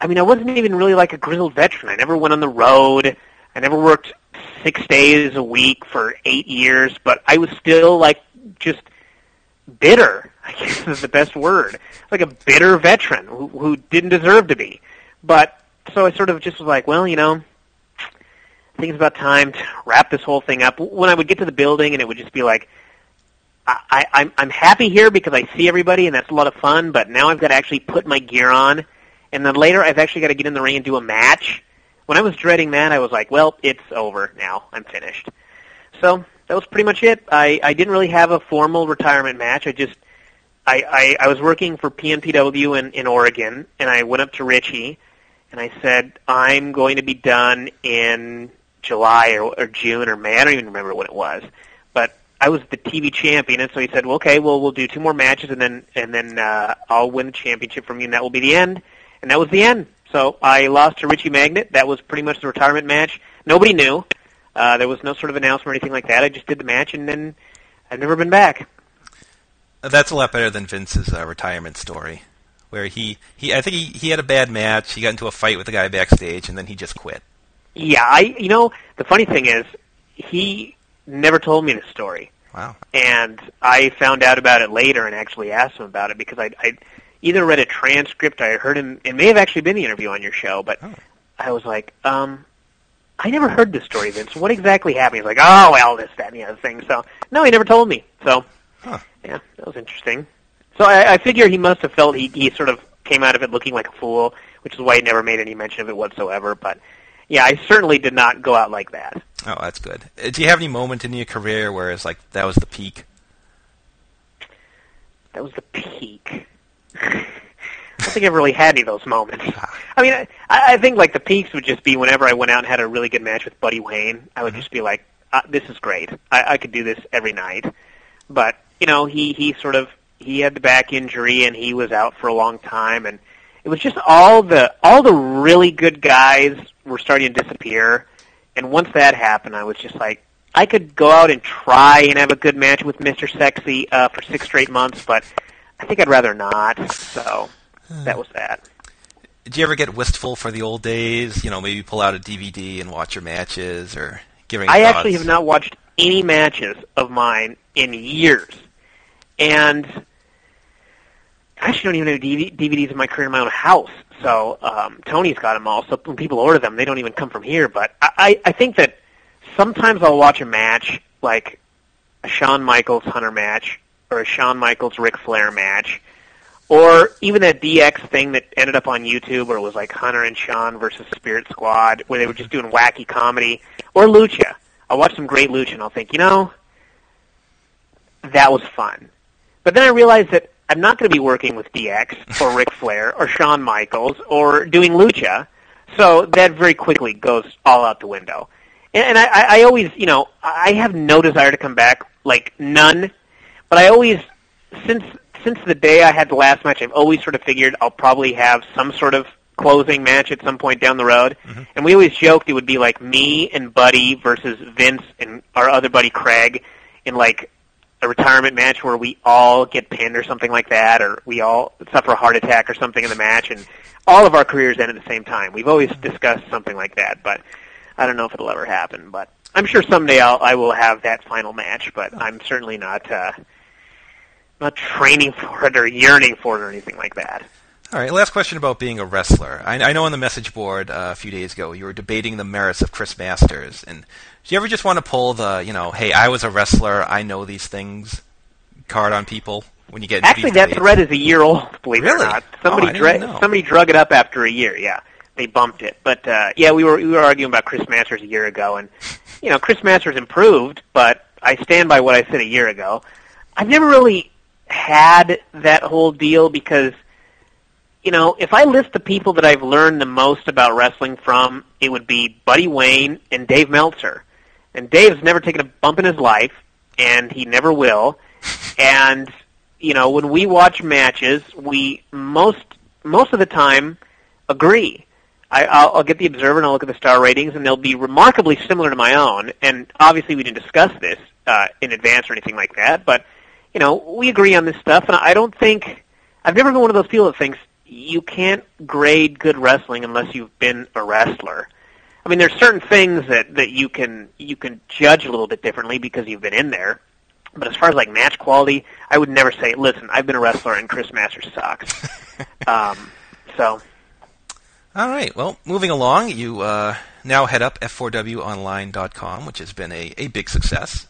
I 0.00 0.06
mean, 0.06 0.18
I 0.18 0.22
wasn't 0.22 0.50
even 0.50 0.74
really 0.74 0.94
like 0.94 1.12
a 1.12 1.18
grizzled 1.18 1.54
veteran. 1.54 1.92
I 1.92 1.96
never 1.96 2.16
went 2.16 2.32
on 2.32 2.40
the 2.40 2.48
road. 2.48 3.16
I 3.54 3.60
never 3.60 3.78
worked 3.78 4.12
six 4.62 4.86
days 4.86 5.36
a 5.36 5.42
week 5.42 5.84
for 5.84 6.14
eight 6.24 6.46
years, 6.46 6.94
but 7.04 7.22
I 7.26 7.36
was 7.36 7.50
still 7.58 7.98
like 7.98 8.22
just 8.58 8.82
bitter. 9.80 10.32
I 10.44 10.52
guess 10.52 10.86
is 10.88 11.00
the 11.00 11.08
best 11.08 11.36
word. 11.36 11.78
Like 12.10 12.20
a 12.20 12.26
bitter 12.26 12.76
veteran 12.78 13.26
who, 13.26 13.48
who 13.48 13.76
didn't 13.76 14.10
deserve 14.10 14.48
to 14.48 14.56
be. 14.56 14.80
But 15.22 15.60
so 15.94 16.06
I 16.06 16.12
sort 16.12 16.30
of 16.30 16.40
just 16.40 16.58
was 16.58 16.66
like, 16.66 16.86
well, 16.86 17.06
you 17.06 17.16
know, 17.16 17.42
I 18.82 18.84
think 18.84 18.94
it's 18.94 18.98
about 18.98 19.14
time 19.14 19.52
to 19.52 19.64
wrap 19.86 20.10
this 20.10 20.22
whole 20.22 20.40
thing 20.40 20.64
up. 20.64 20.80
When 20.80 21.08
I 21.08 21.14
would 21.14 21.28
get 21.28 21.38
to 21.38 21.44
the 21.44 21.52
building 21.52 21.92
and 21.92 22.02
it 22.02 22.08
would 22.08 22.16
just 22.16 22.32
be 22.32 22.42
like, 22.42 22.68
I, 23.64 24.06
I'm 24.12 24.32
I'm 24.36 24.50
happy 24.50 24.88
here 24.88 25.08
because 25.12 25.32
I 25.32 25.46
see 25.56 25.68
everybody 25.68 26.08
and 26.08 26.14
that's 26.16 26.30
a 26.30 26.34
lot 26.34 26.48
of 26.48 26.54
fun. 26.54 26.90
But 26.90 27.08
now 27.08 27.28
I've 27.28 27.38
got 27.38 27.48
to 27.48 27.54
actually 27.54 27.78
put 27.78 28.08
my 28.08 28.18
gear 28.18 28.50
on, 28.50 28.84
and 29.30 29.46
then 29.46 29.54
later 29.54 29.84
I've 29.84 29.98
actually 29.98 30.22
got 30.22 30.28
to 30.28 30.34
get 30.34 30.46
in 30.46 30.54
the 30.54 30.60
ring 30.60 30.74
and 30.74 30.84
do 30.84 30.96
a 30.96 31.00
match. 31.00 31.62
When 32.06 32.18
I 32.18 32.22
was 32.22 32.34
dreading 32.34 32.72
that, 32.72 32.90
I 32.90 32.98
was 32.98 33.12
like, 33.12 33.30
well, 33.30 33.56
it's 33.62 33.84
over 33.92 34.32
now. 34.36 34.64
I'm 34.72 34.82
finished. 34.82 35.28
So 36.00 36.24
that 36.48 36.54
was 36.54 36.66
pretty 36.66 36.82
much 36.82 37.04
it. 37.04 37.22
I 37.30 37.60
I 37.62 37.74
didn't 37.74 37.92
really 37.92 38.08
have 38.08 38.32
a 38.32 38.40
formal 38.40 38.88
retirement 38.88 39.38
match. 39.38 39.68
I 39.68 39.70
just 39.70 39.96
I 40.66 40.82
I, 41.20 41.26
I 41.26 41.28
was 41.28 41.40
working 41.40 41.76
for 41.76 41.88
PNPW 41.88 42.76
in 42.76 42.90
in 42.94 43.06
Oregon, 43.06 43.64
and 43.78 43.88
I 43.88 44.02
went 44.02 44.22
up 44.22 44.32
to 44.32 44.44
Richie, 44.44 44.98
and 45.52 45.60
I 45.60 45.70
said, 45.80 46.18
I'm 46.26 46.72
going 46.72 46.96
to 46.96 47.02
be 47.02 47.14
done 47.14 47.70
in 47.84 48.50
July 48.82 49.38
or, 49.38 49.54
or 49.58 49.66
June 49.66 50.08
or 50.08 50.16
May. 50.16 50.38
I 50.38 50.44
don't 50.44 50.54
even 50.54 50.66
remember 50.66 50.94
when 50.94 51.06
it 51.06 51.14
was, 51.14 51.42
but 51.94 52.16
I 52.40 52.48
was 52.48 52.60
the 52.70 52.76
TV 52.76 53.12
champion, 53.12 53.60
and 53.60 53.70
so 53.72 53.80
he 53.80 53.88
said, 53.92 54.04
"Well, 54.04 54.16
okay, 54.16 54.38
well, 54.38 54.60
we'll 54.60 54.72
do 54.72 54.86
two 54.88 55.00
more 55.00 55.14
matches, 55.14 55.50
and 55.50 55.60
then 55.60 55.86
and 55.94 56.12
then 56.12 56.38
uh, 56.38 56.74
I'll 56.88 57.10
win 57.10 57.26
the 57.26 57.32
championship 57.32 57.86
from 57.86 58.00
you, 58.00 58.04
and 58.04 58.14
that 58.14 58.22
will 58.22 58.30
be 58.30 58.40
the 58.40 58.56
end." 58.56 58.82
And 59.22 59.30
that 59.30 59.38
was 59.38 59.48
the 59.50 59.62
end. 59.62 59.86
So 60.10 60.36
I 60.42 60.66
lost 60.66 60.98
to 60.98 61.06
Richie 61.06 61.30
Magnet. 61.30 61.68
That 61.72 61.86
was 61.86 62.00
pretty 62.00 62.22
much 62.22 62.40
the 62.40 62.48
retirement 62.48 62.86
match. 62.86 63.20
Nobody 63.46 63.72
knew. 63.72 64.04
Uh, 64.54 64.76
there 64.76 64.88
was 64.88 65.02
no 65.02 65.14
sort 65.14 65.30
of 65.30 65.36
announcement 65.36 65.68
or 65.68 65.70
anything 65.70 65.92
like 65.92 66.08
that. 66.08 66.22
I 66.22 66.28
just 66.28 66.46
did 66.46 66.58
the 66.58 66.64
match, 66.64 66.92
and 66.92 67.08
then 67.08 67.34
I've 67.90 68.00
never 68.00 68.16
been 68.16 68.28
back. 68.28 68.68
That's 69.80 70.10
a 70.10 70.14
lot 70.14 70.32
better 70.32 70.50
than 70.50 70.66
Vince's 70.66 71.12
uh, 71.12 71.26
retirement 71.26 71.76
story, 71.76 72.22
where 72.70 72.86
he, 72.86 73.18
he 73.36 73.54
I 73.54 73.62
think 73.62 73.76
he, 73.76 73.84
he 73.84 74.08
had 74.10 74.18
a 74.18 74.24
bad 74.24 74.50
match. 74.50 74.92
He 74.92 75.00
got 75.00 75.10
into 75.10 75.26
a 75.26 75.30
fight 75.30 75.56
with 75.56 75.66
the 75.66 75.72
guy 75.72 75.88
backstage, 75.88 76.48
and 76.48 76.58
then 76.58 76.66
he 76.66 76.74
just 76.74 76.94
quit. 76.94 77.22
Yeah, 77.74 78.04
I 78.04 78.34
you 78.38 78.48
know 78.48 78.72
the 78.96 79.04
funny 79.04 79.24
thing 79.24 79.46
is 79.46 79.64
he 80.14 80.76
never 81.06 81.38
told 81.38 81.64
me 81.64 81.72
the 81.74 81.82
story. 81.90 82.30
Wow. 82.54 82.76
And 82.92 83.40
I 83.62 83.90
found 83.98 84.22
out 84.22 84.38
about 84.38 84.60
it 84.60 84.70
later 84.70 85.06
and 85.06 85.14
actually 85.14 85.52
asked 85.52 85.76
him 85.76 85.86
about 85.86 86.10
it 86.10 86.18
because 86.18 86.38
I 86.38 86.50
I 86.58 86.76
either 87.22 87.44
read 87.44 87.58
a 87.60 87.64
transcript, 87.64 88.40
I 88.40 88.56
heard 88.56 88.76
him. 88.76 89.00
It 89.04 89.14
may 89.14 89.26
have 89.26 89.36
actually 89.36 89.62
been 89.62 89.76
the 89.76 89.84
interview 89.84 90.10
on 90.10 90.22
your 90.22 90.32
show, 90.32 90.62
but 90.62 90.78
Oh. 90.82 90.92
I 91.38 91.50
was 91.52 91.64
like, 91.64 91.92
um, 92.04 92.44
I 93.18 93.30
never 93.30 93.48
heard 93.48 93.72
this 93.72 93.84
story, 93.84 94.10
Vince. 94.10 94.36
What 94.36 94.50
exactly 94.50 94.94
happened? 94.94 95.18
He's 95.20 95.24
like, 95.24 95.38
oh 95.40 95.70
well, 95.72 95.96
this, 95.96 96.10
that, 96.18 96.28
and 96.32 96.36
the 96.36 96.44
other 96.44 96.56
thing. 96.60 96.82
So 96.86 97.04
no, 97.30 97.42
he 97.44 97.50
never 97.50 97.64
told 97.64 97.88
me. 97.88 98.04
So 98.24 98.44
Huh. 98.80 98.98
yeah, 99.24 99.38
that 99.56 99.66
was 99.66 99.76
interesting. 99.76 100.26
So 100.76 100.84
I, 100.84 101.14
I 101.14 101.18
figure 101.18 101.48
he 101.48 101.58
must 101.58 101.80
have 101.82 101.92
felt 101.92 102.16
he 102.16 102.28
he 102.28 102.50
sort 102.50 102.68
of 102.68 102.80
came 103.04 103.22
out 103.22 103.34
of 103.34 103.42
it 103.42 103.50
looking 103.50 103.72
like 103.74 103.88
a 103.88 103.92
fool, 103.92 104.34
which 104.62 104.74
is 104.74 104.80
why 104.80 104.96
he 104.96 105.02
never 105.02 105.22
made 105.22 105.40
any 105.40 105.54
mention 105.54 105.80
of 105.82 105.88
it 105.88 105.96
whatsoever. 105.96 106.54
But 106.54 106.78
yeah, 107.28 107.44
I 107.44 107.60
certainly 107.66 107.98
did 107.98 108.12
not 108.12 108.42
go 108.42 108.54
out 108.54 108.70
like 108.70 108.92
that. 108.92 109.22
Oh, 109.46 109.56
that's 109.60 109.78
good. 109.78 110.02
Uh, 110.22 110.30
Do 110.30 110.42
you 110.42 110.48
have 110.48 110.58
any 110.58 110.68
moment 110.68 111.04
in 111.04 111.12
your 111.12 111.24
career 111.24 111.72
where 111.72 111.90
it's 111.90 112.04
like 112.04 112.18
that 112.30 112.44
was 112.46 112.56
the 112.56 112.66
peak? 112.66 113.04
That 115.32 115.42
was 115.42 115.52
the 115.52 115.62
peak. 115.62 116.46
I 117.00 117.24
don't 117.98 118.12
think 118.12 118.26
I've 118.26 118.34
really 118.34 118.52
had 118.52 118.74
any 118.74 118.82
of 118.82 118.86
those 118.86 119.06
moments. 119.06 119.44
I 119.96 120.02
mean, 120.02 120.12
I, 120.12 120.26
I 120.50 120.76
think 120.76 120.96
like 120.96 121.12
the 121.12 121.20
peaks 121.20 121.52
would 121.52 121.64
just 121.64 121.82
be 121.82 121.96
whenever 121.96 122.26
I 122.26 122.32
went 122.34 122.50
out 122.50 122.58
and 122.58 122.66
had 122.66 122.80
a 122.80 122.86
really 122.86 123.08
good 123.08 123.22
match 123.22 123.44
with 123.44 123.58
Buddy 123.60 123.80
Wayne. 123.80 124.28
I 124.36 124.42
would 124.42 124.54
just 124.54 124.70
be 124.70 124.80
like, 124.80 125.04
uh, 125.32 125.42
"This 125.48 125.62
is 125.68 125.78
great. 125.78 126.10
I, 126.30 126.44
I 126.52 126.56
could 126.58 126.72
do 126.72 126.84
this 126.84 126.98
every 127.12 127.32
night." 127.32 127.64
But 128.28 128.56
you 128.80 128.86
know, 128.86 129.06
he 129.06 129.32
he 129.32 129.54
sort 129.54 129.74
of 129.74 129.88
he 130.18 130.40
had 130.40 130.54
the 130.54 130.60
back 130.60 130.92
injury 130.92 131.44
and 131.44 131.56
he 131.56 131.74
was 131.74 131.92
out 131.92 132.14
for 132.18 132.26
a 132.28 132.34
long 132.34 132.58
time, 132.58 133.06
and 133.06 133.18
it 133.64 133.68
was 133.68 133.80
just 133.80 133.96
all 134.06 134.42
the 134.42 134.74
all 134.82 135.02
the 135.02 135.14
really 135.14 135.70
good 135.70 136.00
guys 136.00 136.58
were 136.84 136.98
starting 136.98 137.32
to 137.32 137.42
disappear. 137.42 138.06
And 138.56 138.70
once 138.70 138.88
that 138.94 139.14
happened, 139.14 139.56
I 139.56 139.64
was 139.64 139.76
just 139.76 139.94
like, 139.94 140.22
I 140.54 140.66
could 140.66 140.94
go 140.94 141.10
out 141.10 141.30
and 141.30 141.42
try 141.42 142.02
and 142.08 142.18
have 142.18 142.30
a 142.30 142.36
good 142.36 142.56
match 142.56 142.84
with 142.84 142.98
Mr. 142.98 143.30
Sexy 143.30 143.90
uh, 143.90 144.08
for 144.08 144.20
six 144.22 144.44
straight 144.44 144.70
months, 144.70 145.04
but 145.04 145.24
I 145.80 145.86
think 145.86 146.00
I'd 146.00 146.08
rather 146.08 146.34
not. 146.34 146.92
So 146.92 147.48
that 147.88 148.18
was 148.18 148.28
that. 148.34 148.68
Did 149.44 149.56
you 149.56 149.64
ever 149.64 149.74
get 149.74 149.94
wistful 149.94 150.36
for 150.36 150.50
the 150.50 150.62
old 150.62 150.82
days? 150.82 151.42
You 151.42 151.50
know, 151.50 151.60
maybe 151.60 151.82
pull 151.82 152.00
out 152.00 152.14
a 152.14 152.18
DVD 152.18 152.80
and 152.80 152.90
watch 152.90 153.14
your 153.14 153.22
matches, 153.22 153.96
or 153.96 154.20
give 154.48 154.60
any 154.60 154.68
I 154.68 154.82
thoughts? 154.82 154.96
actually 154.96 155.12
have 155.14 155.26
not 155.26 155.44
watched 155.44 155.76
any 155.98 156.22
matches 156.22 156.76
of 156.96 157.10
mine 157.10 157.56
in 157.74 157.92
years, 157.94 158.54
and 159.38 159.86
I 161.60 161.68
actually 161.68 162.00
don't 162.00 162.08
even 162.08 162.08
have 162.08 162.20
DVDs 162.56 162.90
of 162.90 162.96
my 162.96 163.06
career 163.06 163.26
in 163.26 163.32
my 163.32 163.40
own 163.40 163.48
house. 163.48 163.90
So 164.22 164.58
um, 164.62 165.00
Tony's 165.04 165.38
got 165.38 165.54
them 165.54 165.66
all. 165.66 165.84
So 165.84 166.00
when 166.04 166.16
people 166.16 166.38
order 166.38 166.58
them, 166.58 166.76
they 166.76 166.84
don't 166.84 166.98
even 166.98 167.12
come 167.12 167.30
from 167.30 167.42
here. 167.42 167.68
But 167.68 167.94
I, 168.00 168.40
I, 168.44 168.52
think 168.52 168.76
that 168.76 168.98
sometimes 169.56 170.02
I'll 170.02 170.18
watch 170.18 170.40
a 170.40 170.44
match 170.44 171.00
like 171.22 171.58
a 172.22 172.28
Shawn 172.28 172.62
Michaels 172.62 173.04
Hunter 173.04 173.32
match 173.32 173.80
or 174.10 174.20
a 174.20 174.24
Shawn 174.24 174.58
Michaels 174.58 174.98
Ric 174.98 175.18
Flair 175.18 175.50
match. 175.50 176.00
Or 176.68 177.10
even 177.20 177.42
that 177.42 177.60
DX 177.60 178.08
thing 178.08 178.32
that 178.32 178.46
ended 178.56 178.76
up 178.76 178.86
on 178.86 179.02
YouTube 179.02 179.48
where 179.48 179.58
it 179.58 179.60
was 179.60 179.74
like 179.74 179.92
Hunter 179.92 180.22
and 180.22 180.36
Shawn 180.36 180.78
versus 180.78 181.06
Spirit 181.14 181.46
Squad 181.50 182.04
where 182.06 182.18
they 182.18 182.26
were 182.26 182.32
just 182.32 182.50
doing 182.50 182.70
wacky 182.70 183.06
comedy. 183.06 183.60
Or 183.94 184.04
Lucha. 184.04 184.54
I'll 184.88 184.98
watch 184.98 185.16
some 185.16 185.26
great 185.26 185.50
Lucha 185.50 185.74
and 185.74 185.82
I'll 185.82 185.90
think, 185.90 186.12
you 186.12 186.18
know, 186.18 186.52
that 188.22 188.52
was 188.52 188.62
fun. 188.62 189.10
But 189.64 189.74
then 189.74 189.82
I 189.84 189.88
realized 189.88 190.30
that 190.30 190.51
I'm 190.72 190.80
not 190.80 190.96
going 190.98 191.10
to 191.10 191.14
be 191.14 191.20
working 191.20 191.54
with 191.54 191.70
DX 191.74 192.40
or 192.40 192.56
Ric 192.56 192.72
Flair 192.72 193.14
or 193.14 193.28
Shawn 193.28 193.62
Michaels 193.62 194.16
or 194.26 194.64
doing 194.64 194.92
Lucha. 194.92 195.46
So 195.98 196.24
that 196.24 196.52
very 196.52 196.72
quickly 196.72 197.12
goes 197.12 197.44
all 197.66 197.84
out 197.84 198.00
the 198.00 198.06
window. 198.06 198.48
And, 198.94 199.04
and 199.04 199.18
I, 199.18 199.24
I 199.24 199.60
I 199.60 199.62
always, 199.64 199.90
you 199.94 200.06
know, 200.06 200.30
I 200.42 200.72
have 200.72 200.94
no 200.94 201.20
desire 201.20 201.50
to 201.50 201.58
come 201.58 201.74
back, 201.74 202.10
like 202.24 202.54
none. 202.58 203.10
But 203.68 203.80
I 203.80 203.88
always, 203.88 204.18
since 204.86 205.04
since 205.44 205.58
the 205.66 205.74
day 205.74 206.02
I 206.02 206.10
had 206.10 206.30
the 206.30 206.36
last 206.36 206.64
match, 206.64 206.80
I've 206.80 206.92
always 206.92 207.22
sort 207.22 207.34
of 207.34 207.42
figured 207.42 207.76
I'll 207.82 207.90
probably 207.90 208.32
have 208.32 208.64
some 208.74 208.94
sort 208.94 209.12
of 209.12 209.26
closing 209.56 210.02
match 210.02 210.32
at 210.32 210.40
some 210.42 210.56
point 210.56 210.80
down 210.80 210.96
the 210.96 211.04
road. 211.04 211.36
Mm-hmm. 211.44 211.62
And 211.76 211.84
we 211.84 211.92
always 211.92 212.14
joked 212.14 212.48
it 212.48 212.54
would 212.54 212.64
be 212.64 212.78
like 212.78 213.02
me 213.02 213.50
and 213.50 213.74
Buddy 213.74 214.14
versus 214.14 214.58
Vince 214.74 215.02
and 215.18 215.42
our 215.54 215.68
other 215.68 215.90
buddy 215.90 216.08
Craig 216.08 216.64
in 217.04 217.14
like 217.14 217.50
a 218.02 218.08
retirement 218.08 218.54
match 218.54 218.82
where 218.82 218.96
we 218.96 219.16
all 219.24 219.64
get 219.64 219.88
pinned 219.88 220.16
or 220.16 220.24
something 220.24 220.50
like 220.50 220.68
that, 220.70 221.00
or 221.00 221.22
we 221.24 221.40
all 221.40 221.72
suffer 221.92 222.10
a 222.10 222.16
heart 222.16 222.36
attack 222.36 222.68
or 222.68 222.74
something 222.74 223.02
in 223.02 223.10
the 223.10 223.16
match, 223.16 223.50
and 223.50 223.64
all 224.06 224.26
of 224.26 224.34
our 224.34 224.44
careers 224.44 224.78
end 224.78 224.90
at 224.90 225.02
the 225.02 225.08
same 225.08 225.24
time. 225.24 225.52
We've 225.52 225.68
always 225.68 225.90
discussed 226.00 226.44
something 226.50 226.76
like 226.76 226.96
that, 226.96 227.22
but 227.22 227.40
I 227.96 228.06
don't 228.06 228.16
know 228.16 228.26
if 228.26 228.34
it'll 228.34 228.50
ever 228.50 228.64
happen. 228.64 229.10
But 229.10 229.30
I'm 229.54 229.66
sure 229.66 229.82
someday 229.84 230.20
I'll, 230.20 230.38
I 230.42 230.56
will 230.56 230.72
have 230.72 231.02
that 231.02 231.22
final 231.24 231.52
match, 231.52 231.92
but 231.94 232.12
I'm 232.20 232.40
certainly 232.40 232.76
not 232.76 233.10
uh, 233.10 233.32
not 234.60 234.74
training 234.76 235.32
for 235.32 235.66
it 235.66 235.76
or 235.76 235.86
yearning 235.86 236.36
for 236.36 236.56
it 236.56 236.62
or 236.62 236.68
anything 236.68 236.96
like 236.96 237.14
that. 237.14 237.44
All 237.92 237.98
right, 238.00 238.10
last 238.10 238.30
question 238.30 238.56
about 238.56 238.78
being 238.78 238.98
a 238.98 239.04
wrestler. 239.04 239.60
I, 239.66 239.78
I 239.82 239.92
know 239.92 240.04
on 240.06 240.12
the 240.12 240.18
message 240.18 240.54
board 240.54 240.90
uh, 240.90 241.10
a 241.12 241.14
few 241.14 241.30
days 241.30 241.52
ago 241.52 241.72
you 241.72 241.84
were 241.84 241.92
debating 241.92 242.38
the 242.38 242.44
merits 242.44 242.80
of 242.80 242.90
Chris 242.90 243.18
Masters, 243.18 243.84
and 243.84 244.00
do 244.00 244.54
you 244.54 244.56
ever 244.56 244.66
just 244.66 244.82
want 244.82 244.96
to 244.96 245.02
pull 245.02 245.34
the, 245.34 245.62
you 245.66 245.74
know, 245.74 245.90
hey, 245.90 246.10
I 246.10 246.28
was 246.28 246.42
a 246.42 246.48
wrestler, 246.48 247.02
I 247.02 247.22
know 247.22 247.44
these 247.44 247.66
things 247.66 248.22
card 248.88 249.12
on 249.12 249.26
people 249.26 249.64
when 249.90 250.00
you 250.00 250.08
get 250.08 250.24
Actually, 250.24 250.52
that 250.52 250.70
thread 250.72 251.00
is 251.00 251.10
a 251.10 251.16
year 251.16 251.42
old. 251.42 251.68
Believe 251.82 252.04
it 252.04 252.10
or 252.10 252.16
not, 252.16 252.42
Oh, 252.64 252.70
somebody 252.70 252.98
didn't 252.98 253.20
dra- 253.20 253.38
somebody 253.40 253.60
drug 253.60 253.90
it 253.90 253.96
up 253.96 254.10
after 254.10 254.46
a 254.46 254.50
year. 254.50 254.74
Yeah, 254.74 255.00
they 255.36 255.44
bumped 255.44 255.82
it. 255.82 255.98
But 256.02 256.26
uh, 256.26 256.52
yeah, 256.56 256.72
we 256.72 256.84
were 256.84 256.96
we 256.96 257.08
were 257.08 257.20
arguing 257.20 257.50
about 257.50 257.66
Chris 257.66 257.86
Masters 257.90 258.22
a 258.22 258.26
year 258.26 258.46
ago, 258.46 258.78
and 258.78 258.88
you 259.42 259.50
know, 259.50 259.58
Chris 259.58 259.84
Masters 259.84 260.16
improved, 260.16 260.80
but 260.94 261.26
I 261.42 261.56
stand 261.56 261.90
by 261.90 262.00
what 262.00 262.14
I 262.14 262.22
said 262.22 262.40
a 262.40 262.44
year 262.44 262.68
ago. 262.68 263.02
I've 263.54 263.68
never 263.68 263.86
really 263.86 264.30
had 264.66 265.40
that 265.52 265.82
whole 265.82 266.10
deal 266.10 266.48
because 266.48 266.94
you 268.02 268.10
know, 268.10 268.34
if 268.38 268.52
I 268.52 268.64
list 268.64 268.92
the 268.92 269.00
people 269.00 269.34
that 269.34 269.44
I've 269.44 269.62
learned 269.62 270.00
the 270.00 270.06
most 270.06 270.48
about 270.48 270.74
wrestling 270.74 271.16
from, 271.16 271.64
it 271.80 271.90
would 271.90 272.06
be 272.06 272.40
Buddy 272.44 272.66
Wayne 272.66 273.20
and 273.30 273.46
Dave 273.46 273.70
Meltzer. 273.70 274.24
And 274.74 274.90
Dave's 274.90 275.22
never 275.22 275.40
taken 275.40 275.60
a 275.60 275.64
bump 275.64 275.98
in 275.98 276.04
his 276.04 276.16
life, 276.16 276.52
and 276.98 277.30
he 277.30 277.44
never 277.44 277.72
will. 277.72 278.18
And 278.78 279.30
you 279.78 279.92
know, 279.92 280.10
when 280.10 280.30
we 280.30 280.46
watch 280.46 280.82
matches, 280.82 281.42
we 281.54 282.02
most 282.10 282.64
most 283.04 283.32
of 283.34 283.38
the 283.38 283.46
time 283.46 283.98
agree. 284.48 285.04
I, 285.50 285.66
I'll, 285.66 285.96
I'll 285.96 286.02
get 286.04 286.18
the 286.18 286.26
Observer 286.26 286.58
and 286.58 286.64
I'll 286.64 286.72
look 286.72 286.82
at 286.82 286.88
the 286.88 286.94
star 286.94 287.20
ratings, 287.20 287.54
and 287.54 287.66
they'll 287.66 287.76
be 287.76 287.94
remarkably 287.94 288.56
similar 288.66 288.88
to 288.88 288.96
my 288.96 289.14
own. 289.14 289.52
And 289.60 289.92
obviously, 290.00 290.36
we 290.36 290.42
didn't 290.42 290.62
discuss 290.62 290.90
this 291.00 291.18
uh, 291.46 291.66
in 291.82 291.92
advance 291.92 292.30
or 292.30 292.32
anything 292.32 292.56
like 292.56 292.76
that, 292.76 293.04
but 293.04 293.26
you 293.74 293.80
know, 293.80 293.94
we 293.94 294.30
agree 294.30 294.54
on 294.54 294.64
this 294.64 294.76
stuff. 294.76 295.04
And 295.08 295.16
I 295.16 295.34
don't 295.34 295.56
think 295.56 296.04
I've 296.44 296.56
never 296.56 296.72
been 296.72 296.80
one 296.80 296.90
of 296.90 296.94
those 296.94 297.08
people 297.08 297.26
that 297.26 297.36
thinks 297.36 297.58
you 297.92 298.22
can't 298.22 298.64
grade 298.86 299.38
good 299.38 299.58
wrestling 299.58 300.04
unless 300.04 300.34
you've 300.34 300.58
been 300.58 300.86
a 300.94 301.02
wrestler. 301.02 301.68
I 302.24 302.28
mean, 302.28 302.38
there's 302.38 302.54
certain 302.54 302.80
things 302.80 303.28
that 303.28 303.54
that 303.56 303.70
you 303.70 303.88
can 303.88 304.28
you 304.38 304.56
can 304.56 304.80
judge 304.88 305.26
a 305.26 305.30
little 305.30 305.46
bit 305.46 305.62
differently 305.62 305.98
because 305.98 306.26
you've 306.26 306.40
been 306.40 306.54
in 306.54 306.70
there. 306.70 307.00
But 307.54 307.68
as 307.68 307.76
far 307.76 307.90
as 307.90 307.94
like 307.94 308.08
match 308.10 308.38
quality, 308.38 308.86
I 309.10 309.18
would 309.18 309.28
never 309.28 309.52
say, 309.52 309.74
"Listen, 309.74 310.08
I've 310.10 310.26
been 310.26 310.36
a 310.36 310.40
wrestler 310.40 310.74
and 310.74 310.88
Chris 310.88 311.12
Masters 311.12 311.50
sucks." 311.54 312.08
um, 312.66 313.10
so 313.56 313.82
All 314.94 315.08
right. 315.08 315.34
Well, 315.36 315.58
moving 315.64 315.90
along, 315.90 316.30
you 316.30 316.60
uh, 316.60 316.96
now 317.24 317.46
head 317.46 317.60
up 317.60 317.78
f4wonline.com, 317.80 319.44
which 319.44 319.58
has 319.58 319.72
been 319.72 319.92
a, 319.92 320.14
a 320.16 320.28
big 320.28 320.48
success. 320.48 321.06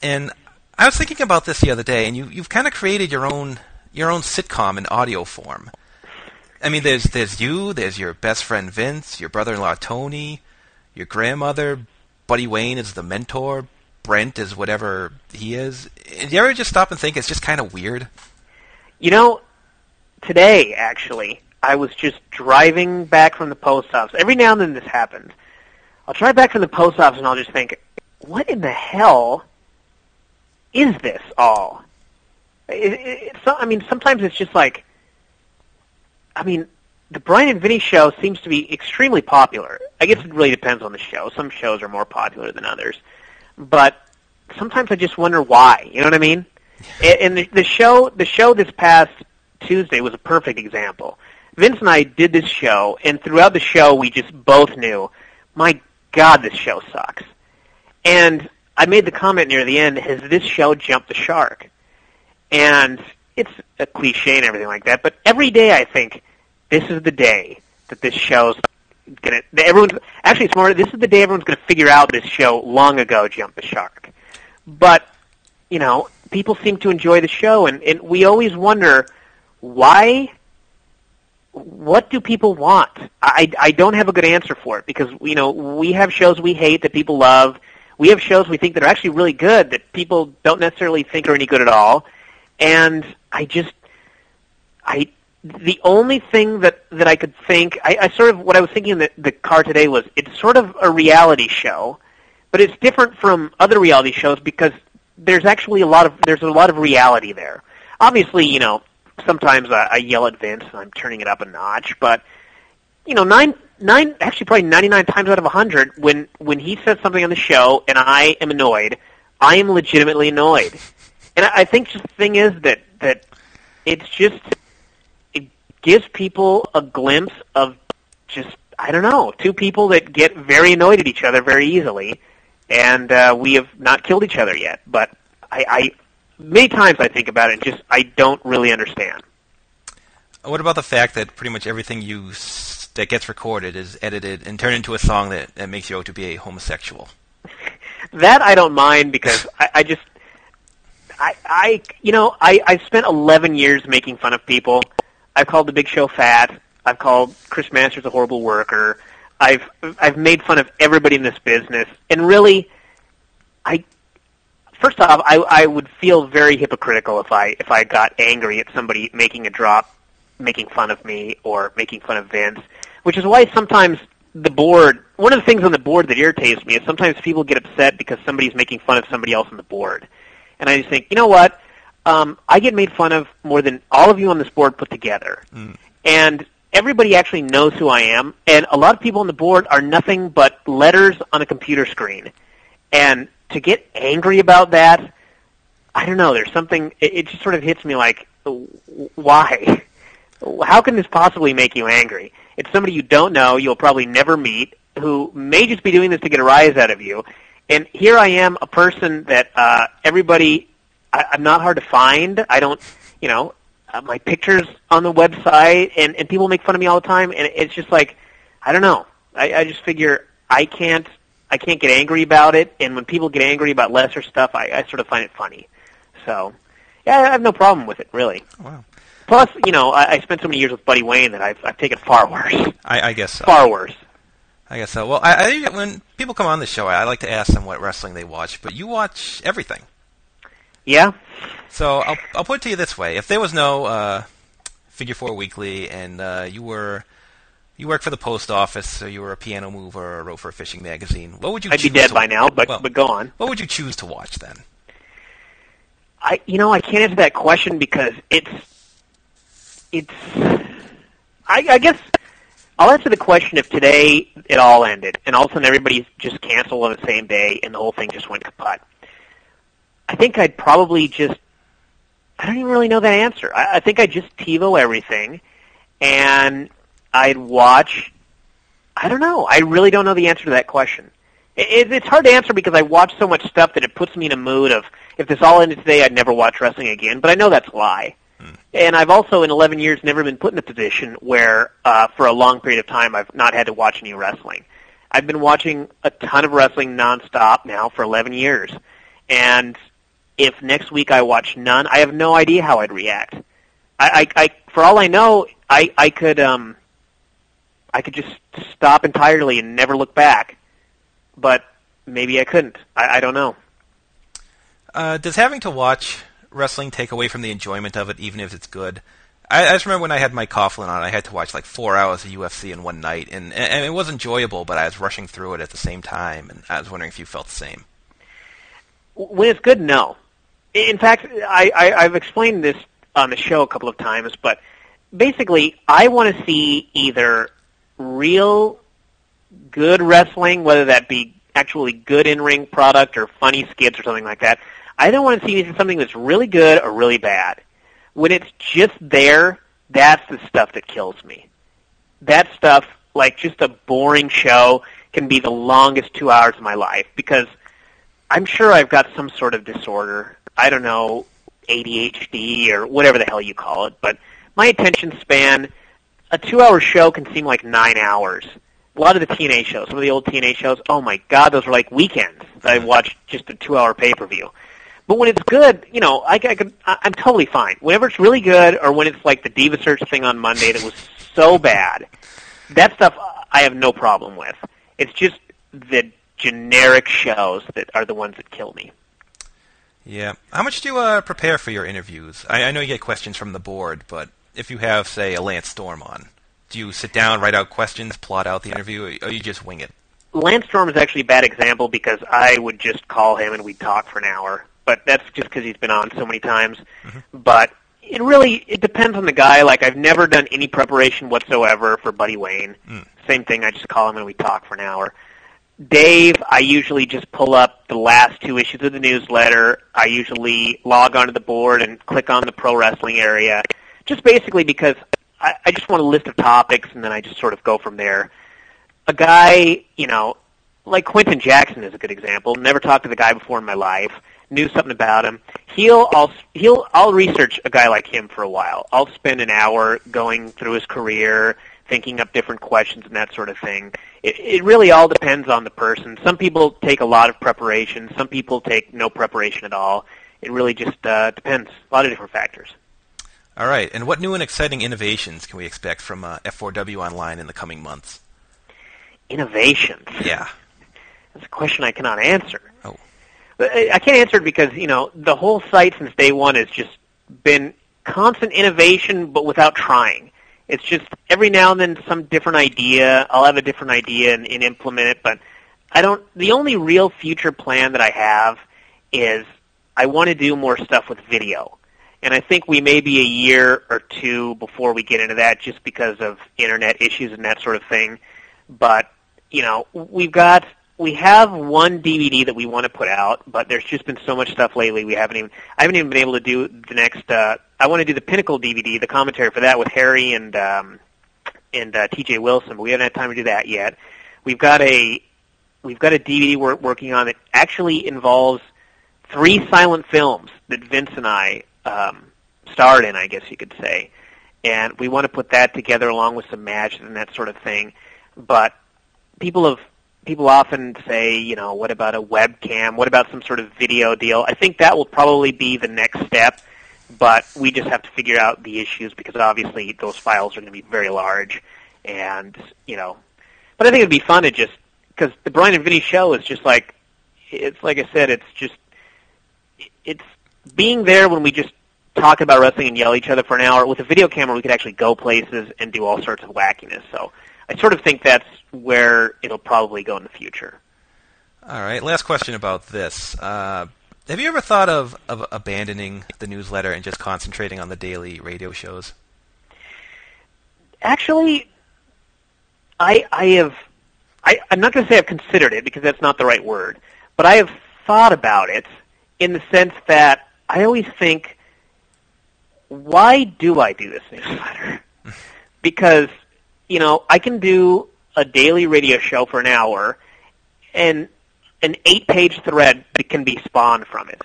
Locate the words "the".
1.60-1.70, 12.94-13.02, 23.48-23.56, 26.62-26.68, 28.60-28.72, 37.10-37.20, 40.92-40.98, 47.38-47.48, 47.52-47.64, 48.10-48.26, 53.52-53.60, 59.06-59.12, 59.64-59.78, 61.08-61.14, 67.02-67.10, 71.00-71.08, 73.56-73.62, 77.20-77.28, 95.42-95.78, 98.98-99.10, 99.18-99.32, 117.30-117.36, 122.02-122.14, 140.74-140.82, 155.66-155.72, 174.34-174.50, 175.40-175.46, 175.72-175.78, 179.56-179.62, 189.26-189.32, 215.02-215.12, 217.00-217.06, 236.58-236.66, 248.10-248.16, 263.08-263.16, 266.92-267.06, 267.74-267.78, 280.14-280.28, 317.42-317.50, 325.70-325.76, 327.46-327.52, 333.30-333.36, 350.30-350.38, 355.40-355.50, 363.18-363.24, 369.20-369.34, 370.02-370.10, 379.42-379.50, 385.72-386.10, 388.04-388.14, 393.52-393.58, 398.62-398.70, 409.24-409.32, 417.88-417.96, 418.92-419.00, 421.32-421.40, 422.44-422.52, 433.08-433.16, 445.64-445.70, 457.46-457.52, 465.14-465.36, 476.34-476.52, 496.68-496.94, 498.14-498.20, 499.00-499.06, 525.76-525.88, 528.62-528.80, 535.44-535.50, 550.22-550.28, 556.38-556.46, 557.88-557.96, 566.36-566.44, 569.54-569.62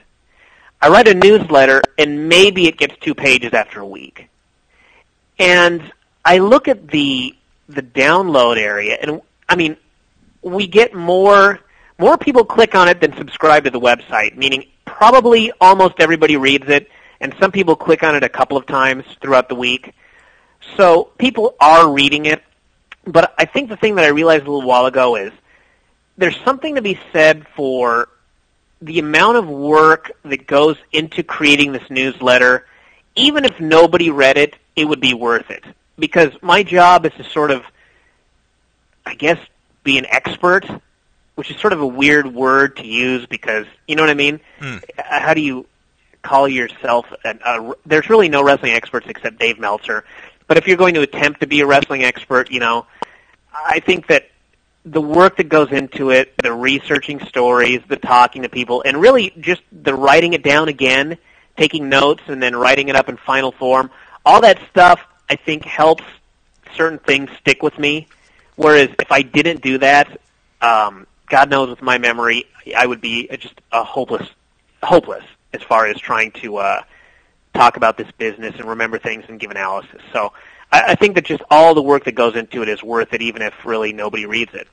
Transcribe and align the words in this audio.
I 0.82 0.90
write 0.90 1.08
a 1.08 1.14
newsletter 1.14 1.84
and 2.00 2.28
maybe 2.28 2.68
it 2.68 2.76
gets 2.76 2.96
two 3.02 3.14
pages 3.14 3.54
after 3.54 3.82
a 3.82 3.86
week. 3.86 4.30
And 5.38 5.94
I 6.26 6.40
look 6.40 6.68
at 6.68 6.88
the 6.88 7.36
the 7.68 7.84
download 7.84 8.58
area 8.58 8.98
and 9.00 9.22
I 9.48 9.56
mean 9.56 9.78
we 10.42 10.66
get 10.66 10.96
more 10.96 11.60
more 12.00 12.18
people 12.18 12.44
click 12.44 12.74
on 12.74 12.88
it 12.88 13.00
than 13.00 13.16
subscribe 13.16 13.66
to 13.66 13.70
the 13.70 13.80
website, 13.80 14.36
meaning 14.36 14.66
probably 14.86 15.52
almost 15.62 16.00
everybody 16.00 16.36
reads 16.36 16.68
it 16.68 16.90
and 17.22 17.36
some 17.40 17.52
people 17.52 17.76
click 17.76 18.02
on 18.02 18.16
it 18.16 18.24
a 18.24 18.30
couple 18.30 18.58
of 18.58 18.66
times 18.66 19.06
throughout 19.22 19.50
the 19.50 19.56
week. 19.56 19.94
So 20.78 21.10
people 21.18 21.56
are 21.60 21.92
reading 21.92 22.26
it, 22.26 22.44
but 23.06 23.34
I 23.38 23.46
think 23.46 23.70
the 23.70 23.78
thing 23.78 23.96
that 23.96 24.06
I 24.06 24.10
realized 24.10 24.46
a 24.46 24.52
little 24.52 24.68
while 24.68 24.86
ago 24.86 25.16
is 25.16 25.32
there's 26.18 26.38
something 26.44 26.76
to 26.76 26.82
be 26.82 27.00
said 27.14 27.48
for 27.56 28.10
the 28.82 29.00
amount 29.00 29.38
of 29.38 29.48
work 29.48 30.12
that 30.24 30.48
goes 30.48 30.78
into 30.92 31.24
creating 31.24 31.72
this 31.72 31.90
newsletter, 31.90 32.66
even 33.16 33.46
if 33.46 33.60
nobody 33.60 34.10
read 34.10 34.38
it, 34.38 34.56
it 34.76 34.86
would 34.86 35.02
be 35.02 35.14
worth 35.14 35.50
it 35.50 35.64
because 35.98 36.32
my 36.42 36.64
job 36.64 37.06
is 37.06 37.14
to 37.14 37.24
sort 37.24 37.52
of, 37.52 37.64
I 39.06 39.16
guess, 39.16 39.38
be 39.84 39.98
an 39.98 40.06
expert, 40.06 40.66
which 41.36 41.52
is 41.52 41.58
sort 41.58 41.74
of 41.74 41.82
a 41.82 41.88
weird 41.88 42.34
word 42.34 42.78
to 42.78 42.88
use 42.88 43.26
because 43.26 43.66
you 43.88 43.96
know 43.96 44.04
what 44.04 44.10
I 44.10 44.16
mean. 44.16 44.40
Mm. 44.60 44.84
How 44.98 45.34
do 45.34 45.42
you 45.42 45.66
call 46.22 46.48
yourself? 46.48 47.06
An, 47.24 47.40
a, 47.46 47.74
there's 47.86 48.10
really 48.10 48.30
no 48.30 48.44
wrestling 48.44 48.72
experts 48.72 49.08
except 49.10 49.40
Dave 49.40 49.60
Meltzer. 49.60 50.06
But 50.50 50.58
if 50.58 50.68
you're 50.68 50.78
going 50.78 50.96
to 50.96 51.02
attempt 51.02 51.42
to 51.42 51.48
be 51.48 51.62
a 51.62 51.68
wrestling 51.68 52.04
expert, 52.04 52.52
you 52.52 52.60
know, 52.60 52.88
I 53.54 53.80
think 53.82 54.08
that 54.08 54.32
the 54.84 55.00
work 55.00 55.38
that 55.38 55.48
goes 55.48 55.72
into 55.72 56.10
it, 56.10 56.34
the 56.42 56.52
researching 56.52 57.24
stories, 57.28 57.82
the 57.88 57.98
talking 57.98 58.42
to 58.42 58.50
people, 58.50 58.82
and 58.84 59.00
really 59.00 59.32
just 59.40 59.62
the 59.72 59.94
writing 59.94 60.34
it 60.34 60.42
down 60.42 60.68
again, 60.68 61.20
taking 61.56 61.88
notes, 61.88 62.24
and 62.26 62.42
then 62.42 62.56
writing 62.56 62.90
it 62.90 62.96
up 62.96 63.10
in 63.10 63.18
final 63.18 63.52
form, 63.52 63.92
all 64.26 64.42
that 64.42 64.60
stuff 64.72 65.00
I 65.30 65.36
think 65.36 65.66
helps 65.66 66.04
certain 66.76 66.98
things 66.98 67.30
stick 67.40 67.62
with 67.62 67.78
me. 67.78 68.08
Whereas 68.56 68.90
if 68.98 69.12
I 69.12 69.22
didn't 69.22 69.62
do 69.62 69.78
that, 69.78 70.20
um, 70.62 71.06
God 71.28 71.52
knows 71.52 71.70
with 71.70 71.84
my 71.84 72.00
memory, 72.00 72.46
I 72.76 72.88
would 72.88 73.02
be 73.02 73.28
just 73.38 73.62
a 73.72 73.84
hopeless, 73.84 74.28
hopeless 74.82 75.26
as 75.54 75.62
far 75.62 75.86
as 75.86 76.00
trying 76.00 76.32
to 76.42 76.58
uh, 76.58 76.82
talk 77.54 77.78
about 77.78 77.98
this 77.98 78.10
business 78.18 78.56
and 78.56 78.66
remember 78.66 79.00
things 79.00 79.26
and 79.28 79.40
give 79.40 79.52
analysis. 79.52 80.02
So 80.14 80.34
I, 80.72 80.92
I 80.92 80.96
think 80.96 81.16
that 81.16 81.26
just 81.26 81.42
all 81.50 81.74
the 81.74 81.82
work 81.82 82.06
that 82.06 82.14
goes 82.14 82.36
into 82.36 82.62
it 82.62 82.70
is 82.70 82.84
worth 82.84 83.14
it, 83.14 83.22
even 83.22 83.42
if 83.42 83.66
really 83.66 83.94
nobody 83.94 84.26
reads 84.26 84.54
it. 84.54 84.68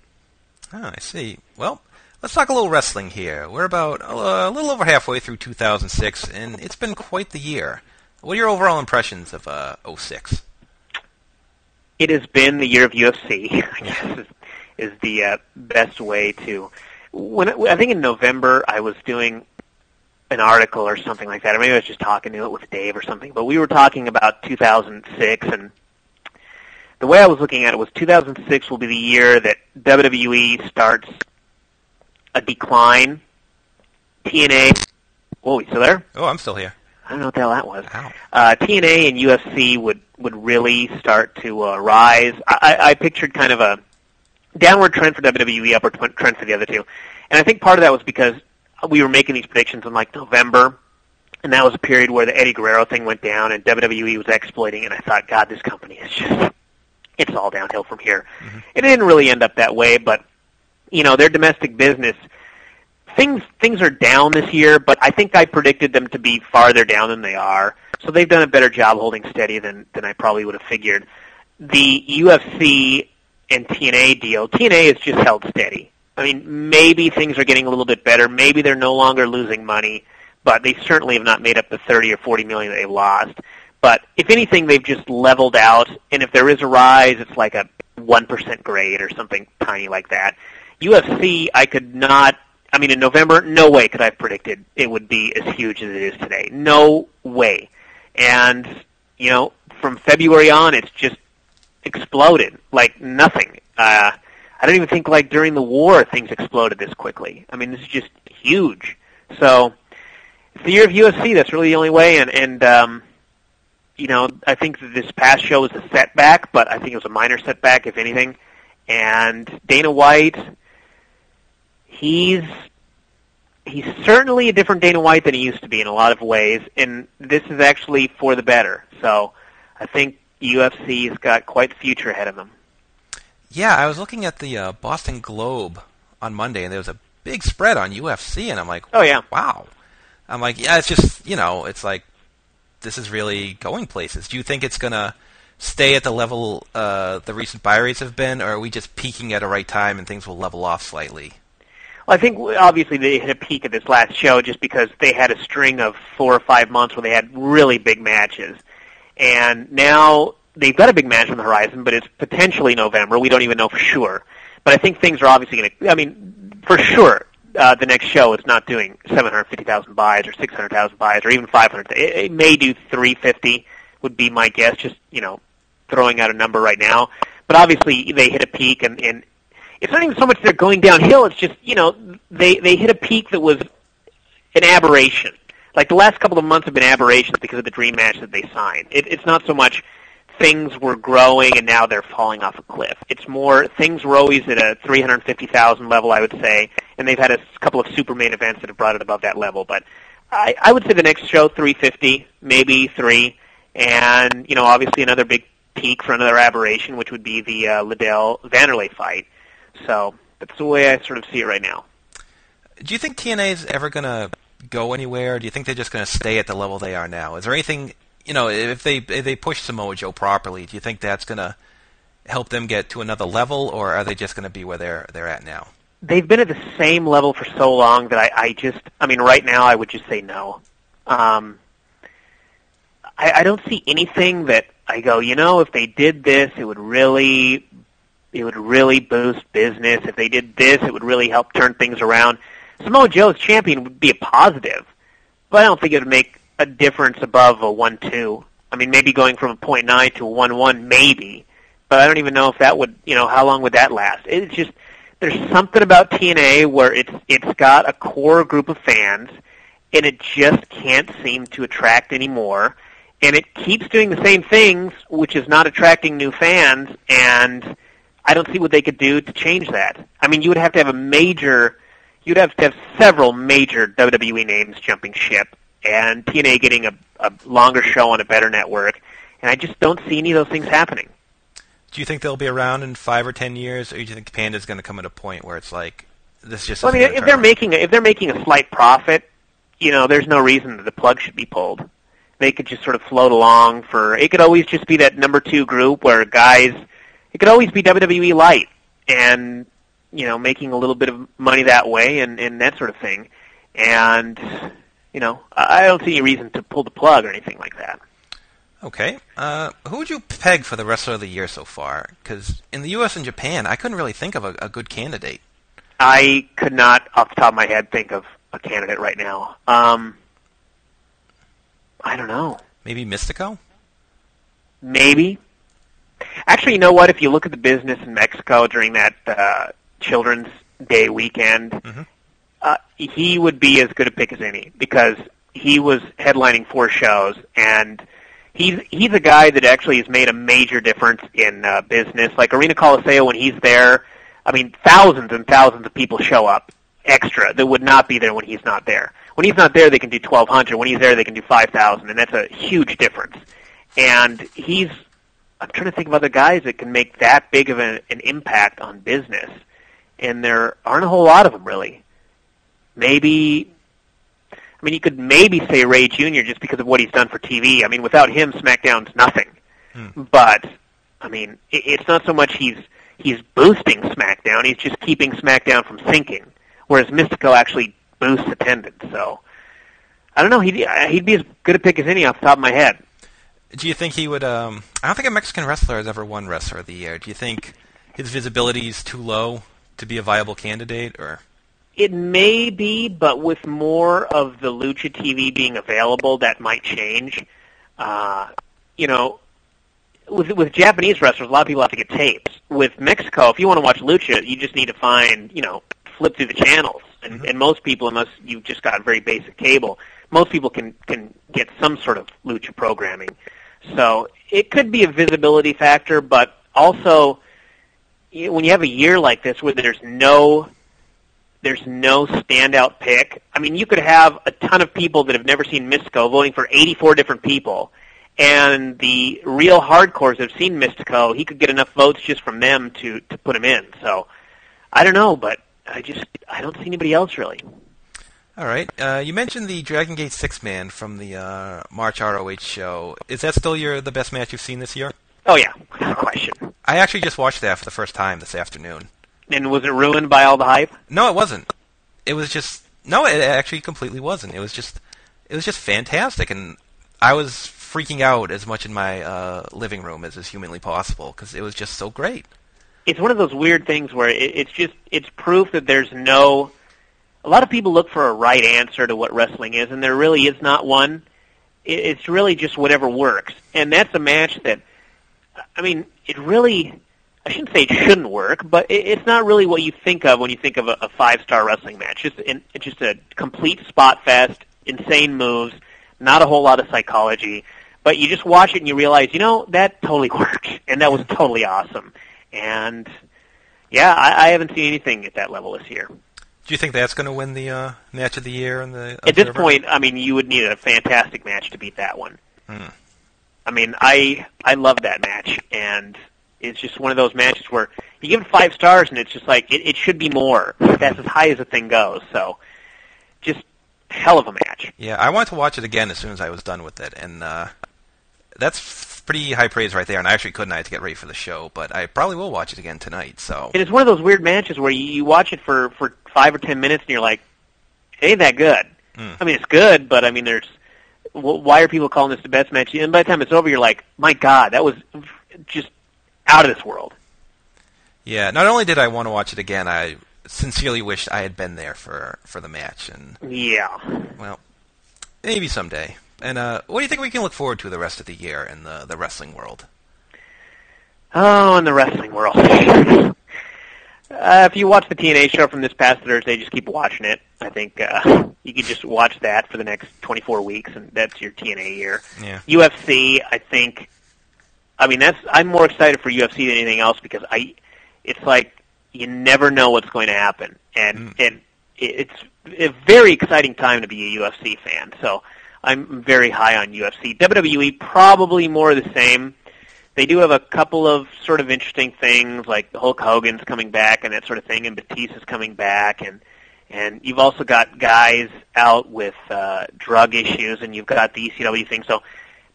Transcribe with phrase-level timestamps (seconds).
[0.73, 1.39] Oh, I see.
[1.57, 1.81] Well,
[2.23, 3.49] let's talk a little wrestling here.
[3.49, 7.83] We're about a little over halfway through 2006, and it's been quite the year.
[8.21, 10.43] What are your overall impressions of uh, 06?
[11.99, 13.51] It has been the year of UFC.
[13.73, 14.27] I guess is,
[14.79, 16.71] is the uh, best way to.
[17.13, 19.47] When I think in November I was doing
[20.31, 22.69] an article or something like that, or maybe I was just talking to it with
[22.71, 23.33] Dave or something.
[23.33, 25.71] But we were talking about 2006, and
[26.99, 30.69] the way I was looking at it was 2006 will be the year that WWE
[30.69, 31.09] starts
[32.35, 33.21] a decline.
[34.25, 34.87] TNA.
[35.43, 36.05] Whoa, you still there?
[36.17, 36.75] Oh, I'm still here.
[37.07, 37.85] I don't know what the hell that was.
[38.33, 42.35] Uh, TNA and UFC would would really start to uh, rise.
[42.49, 43.79] I, I pictured kind of a
[44.59, 46.85] downward trend for WWE, upward trend for the other two,
[47.31, 48.35] and I think part of that was because
[48.89, 50.79] we were making these predictions in like November,
[51.43, 54.27] and that was a period where the Eddie Guerrero thing went down, and WWE was
[54.29, 56.53] exploiting, and I thought, God, this company is just
[57.19, 58.27] it's all downhill from here.
[58.41, 58.59] Mm-hmm.
[58.75, 60.25] It didn't really end up that way, but
[60.91, 62.17] you know, their domestic business
[63.17, 66.85] things things are down this year, but I think I predicted them to be farther
[66.85, 67.75] down than they are.
[68.01, 71.07] So they've done a better job holding steady than than I probably would have figured.
[71.59, 73.09] The UFC
[73.51, 75.91] and TNA deal, TNA has just held steady.
[76.17, 78.29] I mean, maybe things are getting a little bit better.
[78.29, 80.05] Maybe they're no longer losing money,
[80.45, 83.35] but they certainly have not made up the 30 or 40 million that they've lost.
[83.81, 87.55] But if anything, they've just leveled out, and if there is a rise, it's like
[87.55, 90.37] a 1% grade or something tiny like that.
[90.81, 92.37] UFC, I could not
[92.73, 95.83] I mean, in November, no way could I have predicted it would be as huge
[95.83, 96.51] as it is today.
[96.53, 97.71] No way.
[98.15, 98.83] And,
[99.17, 101.17] you know, from February on, it's just
[101.85, 103.61] exploded like nothing.
[103.79, 104.13] Uh,
[104.61, 107.45] I don't even think like during the war things exploded this quickly.
[107.51, 108.97] I mean, this is just huge.
[109.39, 109.75] So
[110.55, 111.35] it's the year of UFC.
[111.35, 112.19] That's really the only way.
[112.19, 113.03] And, and um,
[113.97, 116.97] you know, I think that this past show was a setback, but I think it
[116.97, 118.37] was a minor setback, if anything.
[118.89, 120.37] And Dana White
[121.97, 122.45] he's
[123.65, 126.21] he's certainly a different Dana White than he used to be in a lot of
[126.21, 128.85] ways, and this is actually for the better.
[129.01, 129.33] So
[129.79, 132.51] I think UFC's got quite the future ahead of them.
[133.51, 135.81] Yeah, I was looking at the uh, Boston Globe
[136.21, 139.23] on Monday, and there was a big spread on UFC, and I'm like, oh yeah,
[139.31, 139.67] wow.
[140.29, 142.05] I'm like, yeah, it's just you know, it's like
[142.81, 144.29] this is really going places.
[144.29, 145.15] Do you think it's gonna
[145.59, 148.97] stay at the level uh, the recent buy rates have been, or are we just
[148.97, 151.33] peaking at a right time and things will level off slightly?
[152.07, 155.13] Well, I think obviously they hit a peak at this last show just because they
[155.13, 158.57] had a string of four or five months where they had really big matches,
[159.17, 163.19] and now they've got a big match on the horizon, but it's potentially November.
[163.19, 164.25] We don't even know for sure,
[164.65, 165.91] but I think things are obviously going to.
[165.91, 170.99] I mean, for sure, uh, the next show is not doing 750,000 buys or 600,000
[170.99, 171.93] buys or even 500.
[171.93, 173.67] It, it may do 350
[174.03, 174.77] would be my guess.
[174.77, 175.41] Just you know,
[175.89, 177.11] throwing out a number right now.
[177.47, 179.25] But obviously they hit a peak, and, and
[179.81, 181.27] it's not even so much they're going downhill.
[181.27, 181.97] It's just you know
[182.31, 183.59] they they hit a peak that was
[184.55, 185.33] an aberration.
[185.75, 188.33] Like the last couple of months have been aberrations because of the dream match that
[188.33, 188.89] they signed.
[188.91, 189.85] It, it's not so much
[190.39, 192.97] things were growing and now they're falling off a cliff.
[193.09, 197.31] It's more things were always at a 350,000 level, I would say, and they've had
[197.31, 199.65] a couple of super main events that have brought it above that level.
[199.65, 199.85] But
[200.31, 203.39] I, I would say the next show 350, maybe three,
[203.75, 205.45] and you know obviously another big
[205.75, 209.27] peak for another aberration, which would be the uh, Liddell Wanderlei fight.
[209.87, 211.85] So that's the way I sort of see it right now.
[212.83, 214.31] Do you think TNA is ever going to
[214.69, 215.39] go anywhere?
[215.39, 217.37] Do you think they're just going to stay at the level they are now?
[217.37, 217.95] Is there anything,
[218.27, 221.39] you know, if they if they push Samoa Joe properly, do you think that's going
[221.39, 221.57] to
[222.27, 225.07] help them get to another level, or are they just going to be where they're
[225.13, 225.69] they're at now?
[226.03, 229.21] They've been at the same level for so long that I, I just, I mean,
[229.21, 230.61] right now I would just say no.
[231.07, 231.59] Um,
[233.17, 236.65] I, I don't see anything that I go, you know, if they did this, it
[236.65, 237.67] would really
[238.33, 240.01] it would really boost business.
[240.05, 242.39] If they did this, it would really help turn things around.
[242.83, 244.85] Samoa Joe as champion would be a positive,
[245.49, 248.45] but I don't think it would make a difference above a one two.
[248.73, 251.45] I mean, maybe going from a point nine to a one one, maybe,
[251.89, 254.27] but I don't even know if that would, you know, how long would that last?
[254.27, 254.73] It's just
[255.21, 259.31] there's something about TNA where it's it's got a core group of fans,
[259.93, 262.77] and it just can't seem to attract anymore.
[263.23, 266.91] And it keeps doing the same things, which is not attracting new fans.
[267.09, 267.77] And
[268.25, 270.07] I don't see what they could do to change that.
[270.21, 271.79] I mean, you would have to have a major,
[272.25, 277.33] you'd have to have several major WWE names jumping ship, and TNA getting a, a
[277.45, 279.01] longer show on a better network.
[279.43, 281.09] And I just don't see any of those things happening.
[281.91, 284.33] Do you think they'll be around in five or ten years, or do you think
[284.33, 286.07] Panda's going to come at a point where it's like
[286.43, 286.83] this just?
[286.83, 289.29] Well, I mean, if they're making a, if they're making a slight profit,
[289.79, 291.89] you know, there's no reason that the plug should be pulled.
[292.39, 294.17] They could just sort of float along for.
[294.17, 296.75] It could always just be that number two group where guys.
[297.33, 298.69] It could always be WWE light
[299.09, 299.67] and
[300.13, 302.97] you know making a little bit of money that way and and that sort of
[302.97, 303.29] thing,
[303.75, 304.39] and
[305.17, 307.99] you know I don't see any reason to pull the plug or anything like that.
[308.85, 309.19] Okay.
[309.37, 312.11] Uh, who would you peg for the wrestler of the year so far?
[312.23, 313.17] Because in the U.S.
[313.17, 315.41] and Japan, I couldn't really think of a, a, good candidate.
[315.99, 319.57] I could not, off the top of my head, think of a candidate right now.
[319.67, 320.19] Um,
[322.05, 322.59] I don't know.
[322.85, 323.59] Maybe Mistico?
[324.83, 325.39] Maybe.
[326.47, 327.09] Actually, you know what?
[327.09, 329.69] If you look at the business in Mexico during that uh,
[330.01, 330.49] Children's
[330.87, 332.03] Day weekend, mm-hmm.
[332.63, 335.17] Uh, he would be as good a pick as any because
[335.53, 338.03] he was headlining four shows and–
[338.57, 342.33] he's he's a guy that actually has made a major difference in uh, business.
[342.37, 344.05] Like Arena Coliseo, when he's there,
[344.45, 346.73] I mean, thousands and thousands of people show up
[347.05, 349.13] extra that would not be there when he's not there.
[349.35, 350.77] When he's not there, they can do twelve hundred.
[350.77, 353.37] When he's there, they can do five thousand, and that's a huge difference.
[353.97, 354.91] And he's
[355.61, 358.81] I'm trying to think of other guys that can make that big of an impact
[358.81, 359.51] on business,
[360.19, 362.03] and there aren't a whole lot of them really.
[362.97, 363.71] Maybe
[364.53, 366.43] I mean, you could maybe say Rey Jr.
[366.43, 367.85] just because of what he's done for TV.
[367.85, 369.49] I mean, without him, SmackDown's nothing.
[369.93, 370.23] Hmm.
[370.31, 370.67] But
[371.21, 372.79] I mean, it's not so much he's
[373.19, 376.45] he's boosting SmackDown; he's just keeping SmackDown from sinking.
[376.89, 379.03] Whereas Mistico actually boosts attendance.
[379.11, 379.41] So
[380.37, 380.61] I don't know.
[380.61, 383.03] He'd he'd be as good a pick as any off the top of my head.
[383.75, 384.45] Do you think he would?
[384.45, 387.19] Um, I don't think a Mexican wrestler has ever won Wrestler of the Year.
[387.19, 387.73] Do you think
[388.15, 389.63] his visibility is too low
[389.97, 391.41] to be a viable candidate, or?
[391.97, 397.45] It may be, but with more of the Lucha TV being available, that might change.
[397.99, 398.49] Uh,
[398.99, 399.41] you know,
[400.29, 402.53] with with Japanese wrestlers, a lot of people have to get tapes.
[402.69, 405.83] With Mexico, if you want to watch Lucha, you just need to find, you know,
[406.19, 407.03] flip through the channels.
[407.23, 407.47] And, mm-hmm.
[407.47, 409.99] and most people, unless you've just got very basic cable,
[410.31, 413.31] most people can can get some sort of Lucha programming.
[413.95, 417.39] So it could be a visibility factor, but also
[418.33, 420.69] when you have a year like this where there's no
[421.67, 423.43] there's no standout pick.
[423.53, 426.53] I mean, you could have a ton of people that have never seen Mistico voting
[426.53, 427.91] for 84 different people,
[428.39, 431.35] and the real hardcores have seen Mistico.
[431.35, 433.85] He could get enough votes just from them to to put him in.
[434.01, 434.29] So,
[434.93, 437.61] I don't know, but I just I don't see anybody else really.
[438.57, 438.89] All right.
[438.97, 443.17] Uh, you mentioned the Dragon Gate six man from the uh, March ROH show.
[443.27, 445.11] Is that still your the best match you've seen this year?
[445.47, 446.75] Oh yeah, no question.
[446.85, 449.09] I actually just watched that for the first time this afternoon.
[449.51, 450.93] And was it ruined by all the hype?
[451.09, 451.73] No, it wasn't.
[452.25, 453.27] It was just no.
[453.27, 454.55] It actually completely wasn't.
[454.55, 455.01] It was just
[455.49, 456.77] it was just fantastic, and
[457.21, 461.33] I was freaking out as much in my uh, living room as is humanly possible
[461.35, 462.47] because it was just so great.
[463.07, 466.73] It's one of those weird things where it, it's just it's proof that there's no.
[467.45, 470.17] A lot of people look for a right answer to what wrestling is, and there
[470.17, 471.23] really is not one.
[471.85, 474.81] It, It's really just whatever works, and that's a match that.
[475.77, 477.01] I mean, it really
[477.47, 480.41] I shouldn't say it shouldn't work, but it, it's not really what you think of
[480.41, 482.25] when you think of a, a five-star wrestling match.
[482.25, 485.75] Just in, it's just a complete spot fest, insane moves,
[486.19, 487.65] not a whole lot of psychology.
[488.03, 491.13] But you just watch it and you realize, you know, that totally worked, and that
[491.13, 492.13] was totally awesome.
[492.53, 493.09] And
[493.93, 496.09] yeah, I, I haven't seen anything at that level this year.
[496.09, 498.83] Do you think that's going to win the uh, match of the year?
[498.83, 501.97] In the at this point, I mean, you would need a fantastic match to beat
[501.97, 502.39] that one.
[502.69, 502.87] Hmm.
[503.65, 506.19] I mean, I I love that match, and
[506.61, 507.89] it's just one of those matches where
[508.21, 510.75] you give it five stars and it's just like it, it should be more.
[510.79, 512.23] That's as high as the thing goes.
[512.33, 512.59] So,
[513.41, 513.63] just
[514.11, 514.93] hell of a match.
[514.97, 517.15] Yeah, I wanted to watch it again as soon as I was done with it,
[517.17, 517.69] and uh,
[518.59, 520.19] that's pretty high praise right there.
[520.19, 520.73] And I actually couldn't.
[520.73, 522.99] I had to get ready for the show, but I probably will watch it again
[522.99, 523.41] tonight.
[523.41, 526.55] So, it's one of those weird matches where you, you watch it for for five
[526.55, 527.41] or ten minutes and you're like,
[528.21, 528.87] it ain't that good.
[529.17, 529.37] Mm.
[529.41, 530.69] I mean, it's good, but I mean, there's
[531.33, 532.95] why are people calling this the best match?
[532.95, 534.95] And by the time it's over, you're like, my God, that was
[535.67, 535.89] just
[536.47, 537.15] out of this world.
[538.25, 540.17] Yeah, not only did I want to watch it again, I
[540.47, 543.09] sincerely wished I had been there for for the match.
[543.09, 543.99] And yeah,
[544.39, 544.59] well,
[545.43, 546.17] maybe someday.
[546.43, 548.35] And uh, what do you think we can look forward to the rest of the
[548.35, 549.87] year in the the wrestling world?
[551.35, 552.57] Oh, in the wrestling world.
[552.57, 553.35] uh,
[554.31, 557.41] if you watch the TNA show from this past Thursday, just keep watching it.
[557.61, 561.41] I think uh, you can just watch that for the next 24 weeks, and that's
[561.41, 562.23] your TNA year.
[562.43, 562.61] Yeah.
[562.67, 564.09] UFC, I think.
[564.99, 567.75] I mean, that's I'm more excited for UFC than anything else because I,
[568.25, 568.73] it's like
[569.13, 571.47] you never know what's going to happen, and Mm.
[571.47, 571.61] and
[571.99, 572.35] it's
[572.79, 575.13] a very exciting time to be a UFC fan.
[575.21, 575.43] So
[575.83, 577.37] I'm very high on UFC.
[577.39, 579.55] WWE probably more of the same.
[580.15, 584.25] They do have a couple of sort of interesting things, like Hulk Hogan's coming back
[584.25, 586.41] and that sort of thing, and Batista's coming back, and
[586.89, 591.89] and you've also got guys out with uh, drug issues, and you've got the ECW
[591.89, 592.03] thing.
[592.07, 592.23] So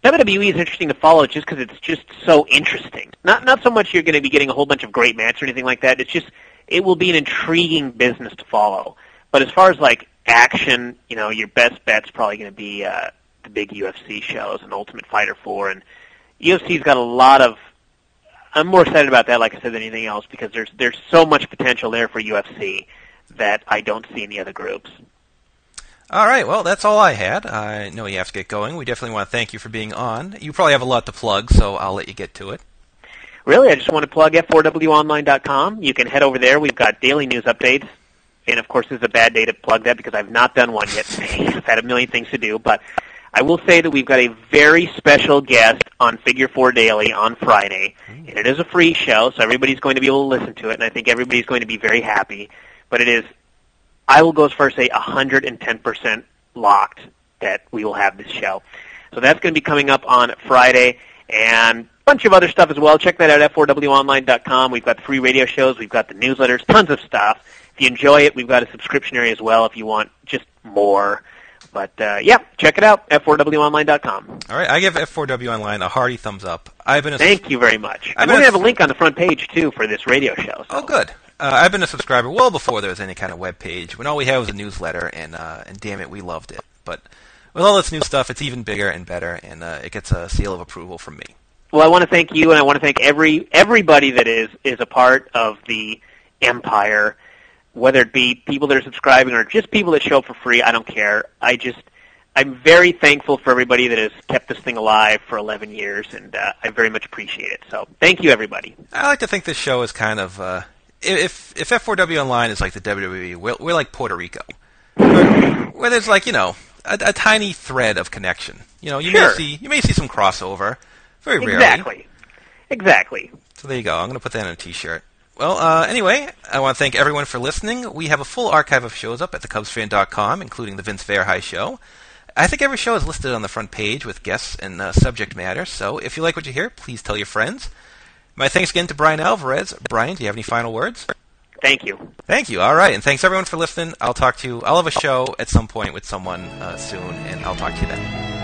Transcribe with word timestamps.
WWE 0.04 0.54
is 0.54 0.60
interesting 0.60 0.88
to 0.88 0.96
follow 0.96 1.28
just 1.28 1.46
because 1.46 1.62
it's 1.62 1.80
just 1.80 2.02
so 2.26 2.48
interesting. 2.48 3.12
Not 3.24 3.46
not 3.46 3.62
so 3.62 3.70
much 3.70 3.94
you're 3.94 4.04
going 4.04 4.16
to 4.16 4.22
be 4.22 4.30
getting 4.30 4.50
a 4.50 4.54
whole 4.54 4.66
bunch 4.66 4.84
of 4.84 4.92
great 4.92 5.16
matches 5.16 5.44
or 5.44 5.46
anything 5.46 5.66
like 5.66 5.82
that. 5.82 6.02
It's 6.02 6.12
just 6.12 6.28
it 6.68 6.84
will 6.84 6.96
be 6.96 7.10
an 7.10 7.16
intriguing 7.16 7.92
business 7.92 8.36
to 8.38 8.46
follow. 8.46 8.96
But 9.32 9.44
as 9.44 9.52
far 9.52 9.70
as 9.70 9.80
like 9.80 10.08
action, 10.26 10.98
you 11.08 11.16
know, 11.16 11.30
your 11.30 11.48
best 11.48 11.84
bet's 11.86 12.10
probably 12.10 12.38
going 12.38 12.50
to 12.50 12.56
be 12.56 12.84
uh, 12.84 13.12
the 13.44 13.50
big 13.50 13.70
UFC 13.70 14.24
shows 14.24 14.60
and 14.64 14.74
Ultimate 14.74 15.06
Fighter 15.06 15.36
4 15.36 15.70
and 15.70 15.84
UFC's 16.40 16.82
got 16.82 16.98
a 16.98 17.02
lot 17.02 17.42
of 17.42 17.58
I'm 18.54 18.68
more 18.68 18.82
excited 18.82 19.08
about 19.08 19.28
that 19.28 19.40
like 19.40 19.56
I 19.56 19.62
said 19.62 19.74
than 19.74 19.82
anything 19.82 20.06
else 20.06 20.26
because 20.30 20.52
there's 20.52 20.72
there's 20.78 21.00
so 21.10 21.26
much 21.26 21.50
potential 21.50 21.92
there 21.92 22.08
for 22.08 22.20
UFC 22.20 22.88
that 23.38 23.64
I 23.68 23.82
don't 23.82 24.06
see 24.14 24.24
in 24.24 24.30
the 24.30 24.40
other 24.40 24.54
groups. 24.54 24.90
All 26.12 26.28
right, 26.28 26.46
well, 26.46 26.64
that's 26.64 26.84
all 26.84 27.00
I 27.00 27.14
had. 27.14 27.46
I 27.46 27.90
know 27.90 28.06
you 28.06 28.18
have 28.18 28.28
to 28.28 28.34
get 28.34 28.50
going. 28.50 28.76
We 28.76 28.84
definitely 28.84 29.14
want 29.14 29.30
to 29.30 29.32
thank 29.32 29.54
you 29.54 29.60
for 29.60 29.70
being 29.70 29.94
on. 29.94 30.36
You 30.42 30.52
probably 30.52 30.74
have 30.74 30.82
a 30.82 30.86
lot 30.86 31.06
to 31.06 31.14
plug, 31.14 31.52
so 31.52 31.78
I'll 31.78 31.94
let 31.94 32.10
you 32.10 32.14
get 32.14 32.34
to 32.36 32.50
it. 32.50 32.60
Really, 33.46 33.70
I 33.70 33.76
just 33.76 33.90
want 33.90 34.04
to 34.04 34.10
plug 34.10 34.34
f4wonline.com. 34.34 35.82
You 35.82 35.94
can 35.94 36.08
head 36.08 36.22
over 36.22 36.38
there. 36.38 36.60
We've 36.60 36.76
got 36.76 37.00
daily 37.00 37.28
news 37.28 37.46
updates. 37.46 37.88
And 38.46 38.60
of 38.60 38.68
course, 38.68 38.88
this 38.90 38.98
is 38.98 39.04
a 39.06 39.10
bad 39.10 39.34
day 39.34 39.46
to 39.46 39.54
plug 39.54 39.86
that 39.86 39.96
because 39.96 40.14
I've 40.14 40.30
not 40.30 40.54
done 40.54 40.74
one 40.74 40.90
yet. 40.94 41.08
I've 41.18 41.64
had 41.66 41.80
a 41.80 41.84
million 41.84 42.10
things 42.10 42.30
to 42.32 42.38
do, 42.38 42.60
but 42.60 42.82
I 43.34 43.44
will 43.44 43.60
say 43.66 43.80
that 43.80 43.90
we've 43.90 44.06
got 44.06 44.20
a 44.20 44.28
very 44.52 44.88
special 44.98 45.40
guest 45.40 45.84
on 46.02 46.18
Figure 46.18 46.50
Four 46.50 46.74
Daily 46.74 47.14
on 47.14 47.36
Friday, 47.36 47.96
and 48.10 48.38
it 48.38 48.46
is 48.46 48.60
a 48.60 48.66
free 48.66 48.94
show, 48.94 49.32
so 49.32 49.42
everybody's 49.42 49.80
going 49.80 49.96
to 49.96 50.02
be 50.02 50.08
able 50.08 50.30
to 50.30 50.38
listen 50.38 50.54
to 50.56 50.72
it, 50.72 50.74
and 50.74 50.84
I 50.84 50.90
think 50.90 51.08
everybody's 51.08 51.46
going 51.46 51.62
to 51.62 51.68
be 51.68 51.78
very 51.78 52.02
happy. 52.02 52.50
But 52.90 53.00
it 53.00 53.08
is, 53.08 53.24
I 54.12 54.22
will 54.24 54.34
go 54.34 54.44
as 54.46 54.52
far 54.52 54.68
as 54.68 54.76
say 54.76 54.90
110% 54.90 56.24
locked 56.54 57.00
that 57.40 57.64
we 57.72 57.86
will 57.86 57.94
have 57.94 58.18
this 58.18 58.28
show. 58.28 58.62
So 59.14 59.22
that's 59.22 59.40
going 59.40 59.54
to 59.54 59.58
be 59.58 59.64
coming 59.64 59.90
up 59.90 60.04
on 60.06 60.34
Friday, 60.46 61.00
and 61.30 61.86
a 61.86 61.88
bunch 62.06 62.26
of 62.26 62.34
other 62.34 62.50
stuff 62.50 62.70
as 62.70 62.78
well. 62.78 62.98
Check 62.98 63.18
that 63.20 63.30
out 63.30 63.42
at 63.42 63.54
f4wonline.com. 63.54 64.72
We've 64.72 64.84
got 64.84 65.00
free 65.02 65.20
radio 65.20 65.46
shows, 65.46 65.78
we've 65.78 65.90
got 65.90 66.10
the 66.10 66.14
newsletters, 66.14 66.66
tons 66.66 66.90
of 66.90 67.00
stuff. 67.00 67.40
If 67.74 67.82
you 67.82 67.88
enjoy 67.88 68.24
it, 68.24 68.36
we've 68.36 68.48
got 68.48 68.64
a 68.64 68.72
subscription 68.72 69.16
area 69.16 69.32
as 69.32 69.42
well 69.42 69.66
if 69.66 69.78
you 69.78 69.86
want 69.86 70.12
just 70.26 70.46
more. 70.64 71.24
But 71.72 71.92
uh, 72.02 72.18
yeah, 72.22 72.40
check 72.58 72.78
it 72.78 72.84
out 72.84 73.06
at 73.12 73.24
4wonline.com. 73.24 74.40
All 74.50 74.58
right, 74.58 74.70
I 74.70 74.82
give 74.82 74.96
F4W 74.96 75.54
Online 75.54 75.82
a 75.82 75.88
hearty 75.88 76.18
thumbs 76.18 76.44
up. 76.44 76.70
I've 76.86 77.06
been 77.06 77.14
a 77.14 77.18
Thank 77.18 77.50
you 77.50 77.60
very 77.60 77.78
much. 77.78 78.14
I'm 78.18 78.28
going 78.28 78.40
to 78.40 78.46
have 78.46 78.56
a 78.56 78.58
link 78.58 78.82
on 78.82 78.90
the 78.90 78.94
front 78.94 79.16
page 79.16 79.48
too 79.48 79.72
for 79.72 79.88
this 79.88 80.06
radio 80.06 80.36
show. 80.36 80.58
So. 80.58 80.66
Oh, 80.70 80.84
good. 80.84 81.12
Uh, 81.42 81.50
I've 81.54 81.72
been 81.72 81.82
a 81.82 81.88
subscriber 81.88 82.30
well 82.30 82.52
before 82.52 82.82
there 82.82 82.92
was 82.92 83.00
any 83.00 83.16
kind 83.16 83.34
of 83.34 83.40
web 83.40 83.58
page. 83.58 83.98
When 83.98 84.06
all 84.06 84.16
we 84.16 84.26
had 84.26 84.38
was 84.38 84.50
a 84.50 84.54
newsletter, 84.54 85.08
and 85.08 85.34
uh, 85.34 85.64
and 85.66 85.80
damn 85.80 86.00
it, 86.00 86.08
we 86.08 86.22
loved 86.22 86.52
it. 86.52 86.60
But 86.86 87.02
with 87.56 87.64
all 87.64 87.78
this 87.78 87.92
new 87.92 88.02
stuff, 88.02 88.30
it's 88.30 88.44
even 88.44 88.62
bigger 88.62 88.88
and 88.88 89.08
better, 89.08 89.40
and 89.42 89.64
uh, 89.64 89.80
it 89.84 89.92
gets 89.92 90.12
a 90.12 90.30
seal 90.30 90.54
of 90.54 90.60
approval 90.60 91.00
from 91.00 91.18
me. 91.18 91.26
Well, 91.72 91.82
I 91.82 91.88
want 91.88 92.04
to 92.04 92.08
thank 92.08 92.36
you, 92.36 92.52
and 92.52 92.60
I 92.60 92.62
want 92.62 92.76
to 92.76 92.80
thank 92.80 93.00
every 93.00 93.48
everybody 93.52 94.12
that 94.12 94.28
is 94.28 94.50
is 94.64 94.80
a 94.82 94.86
part 94.86 95.32
of 95.34 95.58
the 95.68 96.00
empire, 96.44 97.18
whether 97.74 98.02
it 98.02 98.14
be 98.14 98.36
people 98.36 98.68
that 98.68 98.78
are 98.78 98.84
subscribing 98.84 99.34
or 99.34 99.44
just 99.44 99.72
people 99.72 99.94
that 99.94 100.04
show 100.04 100.20
up 100.20 100.26
for 100.26 100.36
free. 100.36 100.62
I 100.62 100.72
don't 100.72 100.86
care. 100.86 101.26
I 101.42 101.56
just 101.56 101.82
I'm 102.36 102.54
very 102.54 102.92
thankful 102.92 103.40
for 103.40 103.50
everybody 103.50 103.88
that 103.88 103.98
has 103.98 104.12
kept 104.28 104.48
this 104.48 104.60
thing 104.60 104.78
alive 104.78 105.22
for 105.28 105.40
11 105.40 105.74
years, 105.74 106.06
and 106.14 106.36
uh, 106.36 106.54
I 106.64 106.70
very 106.70 106.92
much 106.92 107.06
appreciate 107.06 107.52
it. 107.52 107.62
So, 107.72 107.88
thank 108.00 108.22
you, 108.22 108.30
everybody. 108.30 108.76
I 108.94 109.08
like 109.08 109.20
to 109.20 109.28
think 109.28 109.46
this 109.46 109.58
show 109.58 109.82
is 109.82 109.92
kind 109.92 110.20
of 110.20 110.40
uh, 110.40 110.62
if 111.02 111.54
if 111.56 111.70
F4W 111.70 112.22
Online 112.22 112.52
is 112.52 112.62
like 112.62 112.74
the 112.74 112.82
WWE, 112.82 113.36
we're, 113.36 113.56
we're 113.60 113.74
like 113.74 113.92
Puerto 113.92 114.16
Rico, 114.16 114.42
where, 114.96 115.66
where 115.68 115.90
there's 115.90 116.08
like 116.08 116.26
you 116.26 116.32
know 116.32 116.56
a, 116.86 116.98
a 117.08 117.14
tiny 117.14 117.54
thread 117.54 117.98
of 117.98 118.12
connection. 118.12 118.60
You 118.82 118.92
know, 118.92 119.00
you 119.00 119.12
may 119.12 119.30
see 119.36 119.56
you 119.62 119.70
may 119.70 119.82
see 119.82 119.94
some 119.94 120.08
crossover, 120.08 120.78
very 121.22 121.40
rarely. 121.40 121.56
Exactly. 121.56 122.08
Exactly. 122.70 123.32
So 123.56 123.68
there 123.68 123.78
you 123.78 123.84
go. 123.84 123.96
I'm 123.96 124.08
going 124.08 124.14
to 124.14 124.20
put 124.20 124.32
that 124.32 124.46
on 124.46 124.52
a 124.54 124.56
T-shirt. 124.56 125.04
Well, 125.38 125.58
uh, 125.58 125.86
anyway, 125.88 126.30
I 126.52 126.60
want 126.60 126.78
to 126.78 126.80
thank 126.80 126.96
everyone 126.96 127.26
for 127.26 127.38
listening. 127.38 127.94
We 127.94 128.08
have 128.08 128.20
a 128.20 128.26
full 128.26 128.48
archive 128.48 128.84
of 128.84 128.96
shows 128.96 129.22
up 129.22 129.36
at 129.36 129.42
thecubsfan.com, 129.42 130.42
including 130.42 130.78
the 130.78 130.84
Vince 130.84 131.04
Verhei 131.04 131.42
Show. 131.42 131.80
I 132.36 132.48
think 132.48 132.62
every 132.62 132.78
show 132.78 132.96
is 132.96 133.06
listed 133.06 133.34
on 133.34 133.42
the 133.42 133.48
front 133.48 133.72
page 133.72 134.06
with 134.06 134.24
guests 134.24 134.56
and 134.56 134.82
uh, 134.82 134.92
subject 134.94 135.36
matter. 135.36 135.66
So 135.66 135.98
if 135.98 136.16
you 136.16 136.24
like 136.24 136.36
what 136.36 136.46
you 136.46 136.54
hear, 136.54 136.70
please 136.70 137.02
tell 137.02 137.18
your 137.18 137.26
friends. 137.26 137.70
My 138.36 138.48
thanks 138.48 138.72
again 138.72 138.88
to 138.88 138.94
Bryan 138.94 139.20
Alvarez. 139.20 139.74
Bryan, 139.90 140.16
do 140.16 140.24
you 140.24 140.28
have 140.28 140.36
any 140.36 140.44
final 140.44 140.74
words? 140.74 141.06
Thank 141.62 141.86
you. 141.86 142.14
Thank 142.24 142.50
you. 142.50 142.60
All 142.60 142.74
right, 142.76 142.94
and 142.94 143.04
thanks 143.04 143.24
everyone 143.24 143.46
for 143.46 143.58
listening. 143.58 143.94
I'll 144.02 144.16
talk 144.16 144.38
to 144.38 144.48
you. 144.48 144.62
I'll 144.64 144.78
have 144.78 144.88
a 144.88 144.92
show 144.92 145.36
at 145.38 145.48
some 145.48 145.68
point 145.68 145.94
with 145.94 146.06
someone 146.06 146.42
uh, 146.42 146.76
soon, 146.78 147.14
and 147.28 147.46
I'll 147.46 147.56
talk 147.56 147.76
to 147.76 147.82
you 147.82 147.88
then. 147.88 148.41